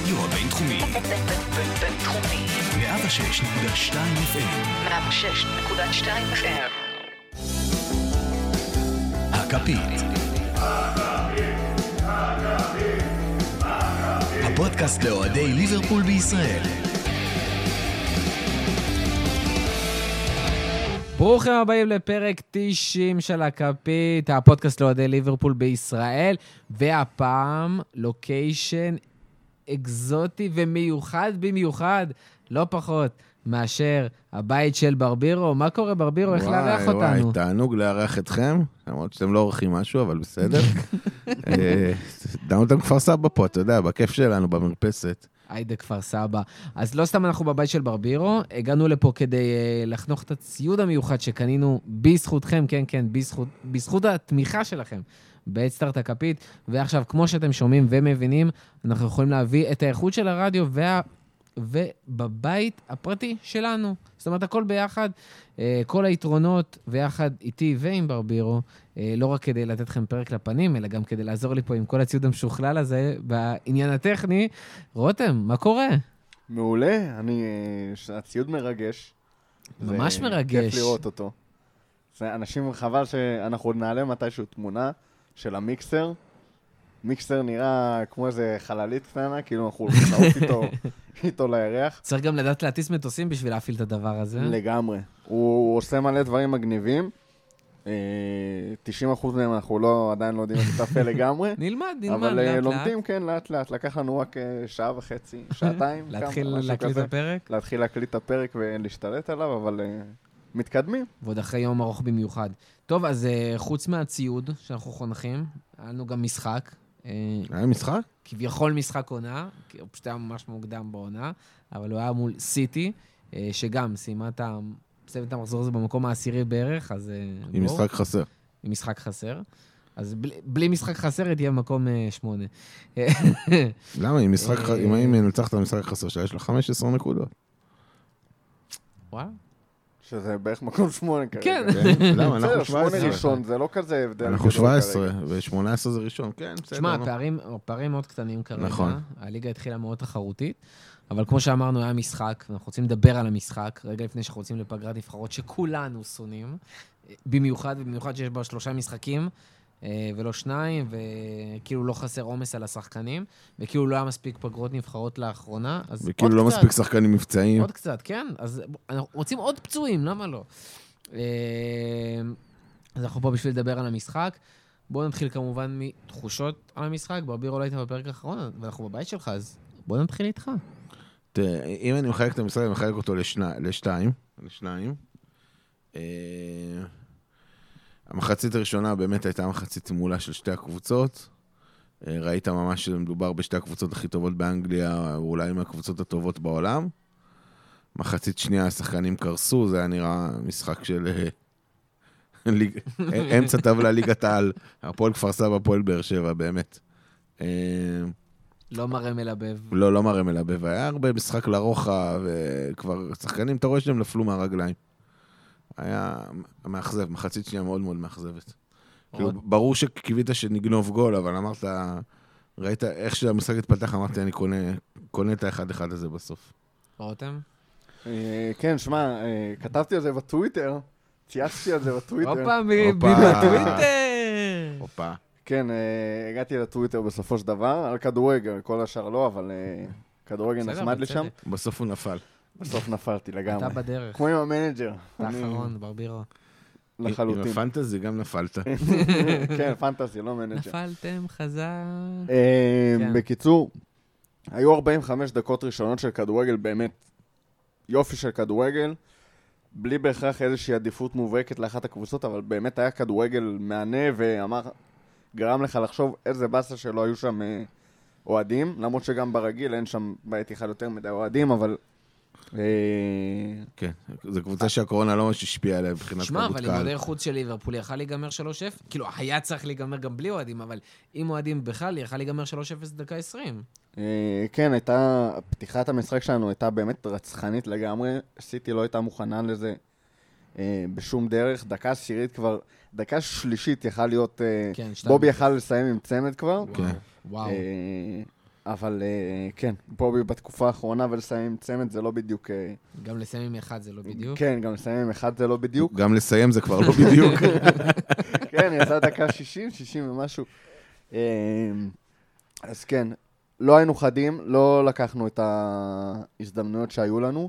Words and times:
הרדיו 0.00 0.24
הבינתחומי. 0.24 0.80
בינתחומי. 1.80 2.46
106.2 2.76 3.94
FM. 4.34 4.88
106.2 4.88 6.06
FM. 6.34 6.70
הכפית. 9.32 10.00
הפודקאסט 14.42 15.04
לאוהדי 15.04 15.52
ליברפול 15.52 16.02
בישראל. 16.02 16.62
ברוכים 21.18 21.52
הבאים 21.52 21.88
לפרק 21.88 22.40
90 22.50 23.20
של 23.20 23.42
הכפית, 23.42 24.30
הפודקאסט 24.30 24.80
לאוהדי 24.80 25.08
ליברפול 25.08 25.52
בישראל, 25.52 26.36
והפעם 26.70 27.80
לוקיישן 27.94 28.96
אקזוטי 29.74 30.50
ומיוחד 30.54 31.32
במיוחד, 31.40 32.06
לא 32.50 32.66
פחות 32.70 33.12
מאשר 33.46 34.06
הבית 34.32 34.74
של 34.74 34.94
ברבירו. 34.94 35.54
מה 35.54 35.70
קורה, 35.70 35.94
ברבירו? 35.94 36.34
איך 36.34 36.44
לארח 36.44 36.80
אותנו? 36.80 36.98
וואי, 36.98 37.20
וואי, 37.20 37.32
תענוג 37.32 37.74
לארח 37.74 38.18
אתכם, 38.18 38.62
למרות 38.86 39.12
שאתם 39.12 39.32
לא 39.32 39.38
עורכים 39.38 39.72
משהו, 39.72 40.02
אבל 40.02 40.18
בסדר. 40.18 40.60
אה, 41.48 41.92
דאונטון 42.48 42.80
כפר 42.80 43.00
סבא 43.00 43.28
פה, 43.34 43.46
אתה 43.46 43.60
יודע, 43.60 43.80
בכיף 43.80 44.10
שלנו, 44.10 44.48
במרפסת. 44.48 45.26
היידה 45.48 45.76
כפר 45.76 46.00
סבא. 46.00 46.42
אז 46.74 46.94
לא 46.94 47.04
סתם 47.04 47.26
אנחנו 47.26 47.44
בבית 47.44 47.70
של 47.70 47.80
ברבירו, 47.80 48.40
הגענו 48.50 48.88
לפה 48.88 49.12
כדי 49.14 49.36
uh, 49.36 49.90
לחנוך 49.90 50.22
את 50.22 50.30
הציוד 50.30 50.80
המיוחד 50.80 51.20
שקנינו 51.20 51.80
בזכותכם, 51.86 52.64
כן, 52.68 52.84
כן, 52.88 53.06
בזכות, 53.12 53.48
בזכות 53.64 54.04
התמיכה 54.04 54.64
שלכם 54.64 55.00
בהדסטארט 55.52 55.96
הכפית. 55.96 56.44
ועכשיו, 56.68 57.02
כמו 57.08 57.28
שאתם 57.28 57.52
שומעים 57.52 57.86
ומבינים, 57.90 58.50
אנחנו 58.84 59.06
יכולים 59.06 59.30
להביא 59.30 59.72
את 59.72 59.82
האיכות 59.82 60.12
של 60.12 60.28
הרדיו 60.28 60.66
וה... 60.70 61.00
ובבית 61.56 62.80
הפרטי 62.88 63.36
שלנו. 63.42 63.94
זאת 64.18 64.26
אומרת, 64.26 64.42
הכל 64.42 64.64
ביחד, 64.64 65.10
אה, 65.58 65.82
כל 65.86 66.04
היתרונות 66.04 66.78
ביחד 66.86 67.30
איתי 67.40 67.76
ועם 67.78 68.08
ברבירו, 68.08 68.60
אה, 68.98 69.14
לא 69.16 69.26
רק 69.26 69.42
כדי 69.42 69.66
לתת 69.66 69.88
לכם 69.88 70.06
פרק 70.06 70.30
לפנים, 70.30 70.76
אלא 70.76 70.88
גם 70.88 71.04
כדי 71.04 71.24
לעזור 71.24 71.54
לי 71.54 71.62
פה 71.62 71.74
עם 71.74 71.86
כל 71.86 72.00
הציוד 72.00 72.24
המשוכלל 72.24 72.78
הזה 72.78 73.16
בעניין 73.20 73.90
הטכני. 73.90 74.48
רותם, 74.94 75.36
מה 75.36 75.56
קורה? 75.56 75.88
מעולה, 76.48 77.20
אני... 77.20 77.42
הציוד 78.14 78.50
מרגש. 78.50 79.14
ממש 79.80 80.20
מרגש. 80.20 80.64
כיף 80.64 80.74
לראות 80.74 81.06
אותו. 81.06 81.30
זה 82.16 82.34
אנשים, 82.34 82.72
חבל 82.72 83.04
שאנחנו 83.04 83.68
עוד 83.68 83.76
נעלה 83.76 84.04
מתישהו 84.04 84.44
תמונה 84.44 84.90
של 85.40 85.54
המיקסר. 85.54 86.12
מיקסר 87.04 87.42
נראה 87.42 88.02
כמו 88.10 88.26
איזה 88.26 88.56
חללית 88.58 89.06
קטנה, 89.06 89.42
כאילו 89.42 89.66
אנחנו 89.66 89.84
הולכים 89.84 90.02
לעוף 90.12 90.36
איתו, 90.42 90.62
איתו 91.24 91.48
לירח. 91.48 92.00
צריך 92.02 92.22
גם 92.22 92.36
לדעת 92.36 92.62
להטיס 92.62 92.90
מטוסים 92.90 93.28
בשביל 93.28 93.52
להפעיל 93.52 93.76
את 93.76 93.80
הדבר 93.80 94.20
הזה. 94.20 94.40
לגמרי. 94.40 94.98
הוא, 95.26 95.70
הוא 95.70 95.76
עושה 95.76 96.00
מלא 96.00 96.22
דברים 96.22 96.50
מגניבים. 96.50 97.10
אה, 97.86 97.92
90% 99.22 99.26
מהם 99.26 99.54
אנחנו 99.54 99.78
לא, 99.78 100.12
עדיין 100.12 100.34
לא 100.34 100.42
יודעים 100.42 100.60
איך 100.60 100.80
לתפעל 100.80 101.06
לגמרי. 101.06 101.50
נלמד, 101.58 101.96
נלמד, 102.00 102.16
אבל 102.16 102.38
אה, 102.38 102.44
לאט 102.44 102.54
לאט. 102.54 102.64
לומדים, 102.64 103.02
כן, 103.02 103.22
לאט 103.22 103.50
לאט. 103.50 103.70
לקח 103.70 103.96
לנו 103.96 104.18
רק 104.18 104.36
אה, 104.36 104.42
שעה 104.66 104.98
וחצי, 104.98 105.44
שעתיים. 105.52 106.04
להתחיל 106.10 106.46
כמה, 106.46 106.60
להקליט 106.62 106.98
את. 106.98 107.02
הפרק, 107.04 107.50
להתחיל 107.50 107.80
להקליט 107.80 108.10
את 108.10 108.14
הפרק 108.14 108.50
ולהשתלט 108.54 109.30
עליו, 109.30 109.56
אבל 109.56 109.80
מתקדמים. 110.54 111.04
ועוד 111.22 111.38
אחרי 111.38 111.60
יום 111.60 111.82
ארוך 111.82 112.00
במיוחד. 112.00 112.50
טוב, 112.86 113.04
אז 113.04 113.26
אה, 113.26 113.54
חוץ 113.56 113.88
מהציוד 113.88 114.50
שאנחנו 114.60 114.92
חונכים, 114.92 115.46
היה 115.78 115.88
לנו 115.88 116.06
גם 116.06 116.22
משחק. 116.22 116.74
אה, 117.06 117.10
היה 117.50 117.66
משחק? 117.66 118.00
כביכול 118.24 118.72
משחק 118.72 119.10
עונה, 119.10 119.48
כי 119.68 119.80
הוא 119.80 119.88
פשוט 119.90 120.06
היה 120.06 120.16
ממש 120.16 120.48
מוקדם 120.48 120.92
בעונה, 120.92 121.32
אבל 121.72 121.90
הוא 121.90 121.98
היה 121.98 122.12
מול 122.12 122.34
סיטי, 122.38 122.92
אה, 123.34 123.48
שגם 123.52 123.96
סיימה 123.96 124.28
את 124.28 125.32
המחזור 125.32 125.60
הזה 125.60 125.70
במקום 125.70 126.06
העשירי 126.06 126.44
בערך, 126.44 126.92
אז... 126.92 127.10
אה, 127.10 127.14
עם 127.52 127.66
בואו, 127.66 127.74
משחק 127.74 127.92
חסר. 127.92 128.22
עם 128.62 128.70
משחק 128.70 128.98
חסר. 128.98 129.40
אז 129.96 130.14
בלי, 130.14 130.34
בלי 130.44 130.68
משחק 130.68 130.96
חסר 130.96 131.26
היא 131.26 131.34
תהיה 131.34 131.50
במקום 131.50 131.86
שמונה. 132.10 132.44
למה? 134.00 134.20
אם 134.20 134.92
האם 134.92 135.14
ינצח 135.14 135.48
את 135.48 135.54
המשחק 135.54 135.78
החסר 135.78 136.08
שלה, 136.08 136.24
יש 136.24 136.32
לה 136.32 136.38
15 136.38 136.90
נקודות. 136.90 137.28
וואו. 139.12 139.26
שזה 140.10 140.38
בערך 140.38 140.62
מקום 140.62 140.90
שמונה 140.90 141.26
כרגע. 141.26 141.44
כן. 141.44 141.66
כן? 141.98 142.16
למה? 142.16 142.36
אנחנו 142.36 142.64
שמונה 142.64 142.88
17. 142.90 143.08
ראשון, 143.10 143.44
זה 143.44 143.58
לא 143.58 143.68
כזה 143.72 144.04
הבדל. 144.04 144.26
אנחנו 144.26 144.48
גדול 144.48 144.50
17, 144.50 145.08
כרגע. 145.08 145.18
ו-18 145.26 145.76
זה 145.76 146.00
ראשון. 146.00 146.30
כן, 146.36 146.54
בסדר. 146.54 146.76
תשמע, 146.76 146.96
נו. 146.96 147.04
הפערים, 147.54 147.92
מאוד 147.92 148.06
קטנים 148.06 148.42
כרגע. 148.42 148.62
נכון. 148.62 149.00
הליגה 149.20 149.50
התחילה 149.50 149.78
מאוד 149.78 149.98
תחרותית, 149.98 150.56
אבל 151.10 151.24
כמו 151.24 151.40
שאמרנו, 151.40 151.82
היה 151.82 151.92
משחק, 151.92 152.44
ואנחנו 152.48 152.66
רוצים 152.66 152.84
לדבר 152.84 153.16
על 153.16 153.26
המשחק, 153.26 153.80
רגע 153.84 154.04
לפני 154.04 154.22
שאנחנו 154.22 154.40
יוצאים 154.40 154.58
לפגרת 154.58 154.96
נבחרות 154.96 155.32
שכולנו 155.32 156.04
שונאים, 156.04 156.56
במיוחד, 157.26 157.76
ובמיוחד 157.78 158.16
שיש 158.16 158.28
בה 158.30 158.44
שלושה 158.44 158.72
משחקים, 158.72 159.28
ולא 160.16 160.32
שניים, 160.32 160.88
וכאילו 160.90 161.84
לא 161.84 161.92
חסר 161.92 162.22
עומס 162.22 162.54
על 162.54 162.62
השחקנים, 162.62 163.24
וכאילו 163.58 163.86
לא 163.86 163.96
היה 163.96 164.04
מספיק 164.04 164.38
פגרות 164.40 164.72
נבחרות 164.74 165.18
לאחרונה, 165.18 165.82
אז 165.88 166.00
עוד 166.02 166.10
וכאילו 166.10 166.36
לא 166.36 166.42
קצת. 166.50 166.56
מספיק 166.56 166.72
שחקנים 166.72 167.12
מבצעיים. 167.12 167.60
עוד 167.60 167.72
קצת, 167.72 168.02
כן? 168.02 168.26
אז 168.38 168.62
אנחנו 168.90 169.08
רוצים 169.14 169.38
עוד 169.38 169.60
פצועים, 169.60 170.04
למה 170.04 170.26
לא? 170.26 170.44
אה, 171.12 171.18
אז 172.94 173.04
אנחנו 173.04 173.20
פה 173.20 173.30
בשביל 173.30 173.52
לדבר 173.52 173.78
על 173.78 173.86
המשחק. 173.86 174.38
בואו 174.90 175.08
נתחיל 175.08 175.28
כמובן 175.28 175.76
מתחושות 175.78 176.72
על 176.74 176.84
המשחק. 176.84 177.20
ברבירו 177.24 177.58
לא 177.58 177.64
היית 177.64 177.74
בפרק 177.74 178.06
האחרון, 178.06 178.38
ואנחנו 178.60 178.88
בבית 178.88 179.08
שלך, 179.08 179.28
אז 179.28 179.58
בואו 179.86 180.02
נתחיל 180.02 180.26
איתך. 180.26 180.50
תראה, 181.32 181.64
אם 181.64 181.94
אני 181.96 182.08
מחלק 182.08 182.32
את 182.32 182.38
המשחק, 182.38 182.60
אני 182.62 182.68
מחלק 182.70 182.94
אותו 182.94 183.14
לשני- 183.14 183.44
לשתיים. 183.60 184.12
לשניים. 184.42 184.94
אה, 188.10 188.16
המחצית 188.16 188.54
הראשונה 188.54 188.94
באמת 188.94 189.26
הייתה 189.26 189.46
מחצית 189.48 189.90
מעולה 189.90 190.20
של 190.20 190.32
שתי 190.32 190.50
הקבוצות. 190.50 191.28
אה, 192.06 192.16
ראית 192.20 192.48
ממש 192.48 192.84
שמדובר 192.84 193.32
בשתי 193.32 193.56
הקבוצות 193.56 193.92
הכי 193.92 194.08
טובות 194.08 194.36
באנגליה, 194.36 195.16
אולי 195.16 195.52
מהקבוצות 195.52 196.00
הטובות 196.00 196.38
בעולם. 196.38 196.88
מחצית 197.96 198.38
שנייה 198.38 198.66
השחקנים 198.66 199.16
קרסו, 199.16 199.68
זה 199.68 199.78
היה 199.78 199.86
נראה 199.86 200.30
משחק 200.46 200.84
של 200.84 201.06
אה, 201.06 201.28
ליג- 202.52 202.78
אמצע 203.38 203.58
טבלה 203.58 203.92
ליגת 203.92 204.24
העל. 204.24 204.52
הפועל 204.82 205.12
כפר 205.12 205.32
סבא, 205.32 205.56
הפועל 205.56 205.82
באר 205.82 206.02
שבע, 206.02 206.32
באמת. 206.32 206.78
אה, 207.40 207.46
לא 208.72 208.88
מראה 208.88 209.14
מלבב. 209.14 209.58
לא, 209.72 209.92
לא 209.92 210.02
מראה 210.02 210.22
מלבב, 210.22 210.64
היה 210.64 210.86
הרבה 210.86 211.12
משחק 211.12 211.48
לרוחב, 211.48 212.20
וכבר 212.24 213.14
שחקנים, 213.22 213.56
אתה 213.56 213.66
רואה 213.66 213.80
שהם 213.80 213.98
נפלו 213.98 214.24
מהרגליים. 214.24 214.74
היה 215.76 216.16
מאכזב, 216.64 217.10
מחצית 217.10 217.46
שנייה 217.46 217.62
מאוד 217.62 217.80
מאוד 217.80 217.96
מאכזבת. 217.96 218.52
כאילו? 219.16 219.32
ברור 219.32 219.74
שקיווית 219.74 220.30
שנגנוב 220.32 220.90
גול, 220.90 221.16
אבל 221.16 221.36
אמרת, 221.36 221.64
ראית 222.58 222.84
איך 222.84 223.16
שהמשחק 223.16 223.56
התפתח, 223.58 223.94
אמרתי, 223.94 224.22
אני 224.22 224.32
קונה, 224.32 224.56
קונה 225.10 225.32
את 225.32 225.44
האחד-אחד 225.44 225.92
הזה 225.92 226.08
בסוף. 226.08 226.52
רותם? 226.98 227.38
אה, 228.06 228.50
כן, 228.58 228.78
שמע, 228.78 229.22
אה, 229.22 229.54
כתבתי 229.60 229.94
על 229.94 230.00
זה 230.00 230.12
בטוויטר, 230.12 230.78
צייצתי 231.28 231.72
על 231.72 231.80
זה 231.82 231.92
בטוויטר. 231.96 232.30
הופה, 232.30 232.62
מ- 232.62 232.70
הופה. 232.70 233.14
בטוויטר! 233.14 233.80
הופה. 234.78 235.12
כן, 235.44 235.70
אה, 235.70 235.76
הגעתי 236.30 236.58
לטוויטר 236.58 237.00
בסופו 237.02 237.38
של 237.38 237.46
דבר, 237.46 237.66
על 237.92 237.98
כדורגל, 237.98 238.60
כל 238.62 238.80
השאר 238.80 239.08
לא, 239.08 239.26
אבל 239.26 239.50
כדורגל 240.26 240.62
נחמד 240.62 241.00
לי 241.00 241.06
שם. 241.06 241.26
בצדק. 241.26 241.46
בסוף 241.46 241.80
הוא 241.80 241.86
נפל. 241.88 242.18
בסוף 242.56 242.88
נפלתי 242.88 243.32
לגמרי. 243.32 243.66
אתה 243.66 243.74
בדרך. 243.74 244.16
כמו 244.16 244.26
עם 244.26 244.36
ה 244.36 244.42
manager. 244.42 244.92
אתה 245.16 245.26
האחרון, 245.26 245.80
ברבירו. 245.80 246.22
עם 246.98 247.06
לחלוטין. 247.06 247.52
ה 247.52 247.58
fantasy 247.58 247.98
גם 247.98 248.18
נפלת. 248.18 248.58
כן, 249.56 249.74
fantasy, 249.78 250.22
לא 250.22 250.36
manager. 250.36 250.56
נפלתם 250.56 251.24
חזק. 251.28 251.62
אה, 252.30 252.96
כן. 252.98 253.12
בקיצור, 253.12 253.70
היו 254.50 254.74
45 254.74 255.30
דקות 255.30 255.64
ראשונות 255.64 255.98
של 255.98 256.10
כדורגל, 256.10 256.56
באמת 256.56 256.90
יופי 257.88 258.16
של 258.16 258.30
כדורגל, 258.30 258.94
בלי 259.72 259.98
בהכרח 259.98 260.42
איזושהי 260.42 260.74
עדיפות 260.74 261.14
מובהקת 261.14 261.58
לאחת 261.58 261.84
הקבוצות, 261.84 262.24
אבל 262.24 262.40
באמת 262.40 262.78
היה 262.78 262.90
כדורגל 262.90 263.56
מהנה 263.60 264.12
ואמר, 264.16 264.62
גרם 265.36 265.62
לך 265.62 265.78
לחשוב 265.82 266.16
איזה 266.26 266.48
באסה 266.48 266.76
שלא 266.76 267.04
היו 267.04 267.16
שם 267.16 267.42
אה, 267.42 267.62
אוהדים, 268.26 268.74
למרות 268.78 269.04
שגם 269.04 269.32
ברגיל 269.32 269.74
אין 269.74 269.86
שם 269.86 270.14
באתיחאד 270.24 270.68
יותר 270.68 270.88
מדי 270.88 271.08
אוהדים, 271.08 271.50
אבל... 271.50 271.76
אה, 272.58 272.62
כן, 273.76 273.90
זו 274.24 274.42
קבוצה 274.42 274.68
שהקורונה 274.68 275.16
לא 275.16 275.26
ממש 275.26 275.42
השפיעה 275.42 275.78
עליה 275.78 275.92
מבחינת 275.92 276.24
שמע, 276.24 276.40
תרבות 276.40 276.56
אבל 276.56 276.64
עם 276.64 276.70
קהל. 276.70 276.86
אוהדי 276.86 276.98
חוץ 276.98 277.24
של 277.24 277.32
ליברפול 277.32 277.74
יכל 277.74 277.96
להיגמר 277.96 278.28
3-0. 278.28 278.32
כאילו, 278.90 279.06
היה 279.16 279.40
צריך 279.40 279.66
להיגמר 279.66 279.96
גם 279.96 280.16
בלי 280.16 280.30
אוהדים, 280.30 280.60
אבל 280.60 280.80
עם 281.14 281.30
אוהדים 281.30 281.64
בכלל, 281.64 281.98
יכל 281.98 282.16
להיגמר 282.16 282.44
3-0 282.44 282.46
דקה 282.92 283.16
20. 283.16 283.62
אה, 283.98 284.02
כן, 284.52 284.72
הייתה, 284.72 285.30
פתיחת 285.50 285.88
המשחק 285.88 286.22
שלנו 286.22 286.48
הייתה 286.48 286.70
באמת 286.70 287.06
רצחנית 287.06 287.66
לגמרי, 287.66 288.18
סיטי 288.40 288.72
לא 288.72 288.82
הייתה 288.82 289.00
מוכנה 289.00 289.42
לזה 289.42 289.74
אה, 290.58 290.84
בשום 290.94 291.28
דרך, 291.28 291.64
דקה 291.66 291.90
עשירית 291.90 292.32
כבר, 292.32 292.58
דקה 292.94 293.20
שלישית 293.20 293.84
יכל 293.84 294.06
להיות, 294.06 294.40
כן. 294.74 294.90
בובי 295.04 295.26
יכל 295.26 295.48
לסיים 295.48 295.86
עם 295.86 295.98
צמד 296.02 296.34
כבר, 296.34 296.64
כן. 296.74 296.82
וואו. 297.24 297.50
אבל 298.72 299.02
אה, 299.02 299.48
כן, 299.56 299.74
בובי 299.88 300.24
בתקופה 300.24 300.66
האחרונה 300.66 301.06
ולסיים 301.10 301.46
עם 301.46 301.56
צמד 301.56 301.90
זה 301.90 302.02
לא 302.02 302.10
בדיוק... 302.10 302.50
אה, 302.50 302.74
גם 303.02 303.18
לסיים 303.18 303.46
עם 303.46 303.54
אחד 303.54 303.82
זה 303.82 303.92
לא 303.92 304.02
בדיוק. 304.02 304.38
כן, 304.38 304.60
גם 304.60 304.74
לסיים 304.74 304.96
עם 304.98 305.10
אחד 305.10 305.38
זה 305.38 305.46
לא 305.46 305.56
בדיוק. 305.56 305.92
גם 305.94 306.14
לסיים 306.14 306.52
זה 306.52 306.60
כבר 306.60 306.80
לא 306.80 306.92
בדיוק. 307.04 307.34
כן, 308.48 308.72
יצא 308.82 308.98
דקה 308.98 309.32
60, 309.32 309.70
60 309.70 310.10
ומשהו. 310.10 310.44
אמ, 311.12 311.18
אז 312.62 312.84
כן, 312.84 313.08
לא 313.60 313.76
היינו 313.76 313.94
חדים, 313.94 314.40
לא 314.44 314.84
לקחנו 314.84 315.26
את 315.26 315.40
ההזדמנויות 315.42 316.90
שהיו 316.90 317.20
לנו, 317.20 317.48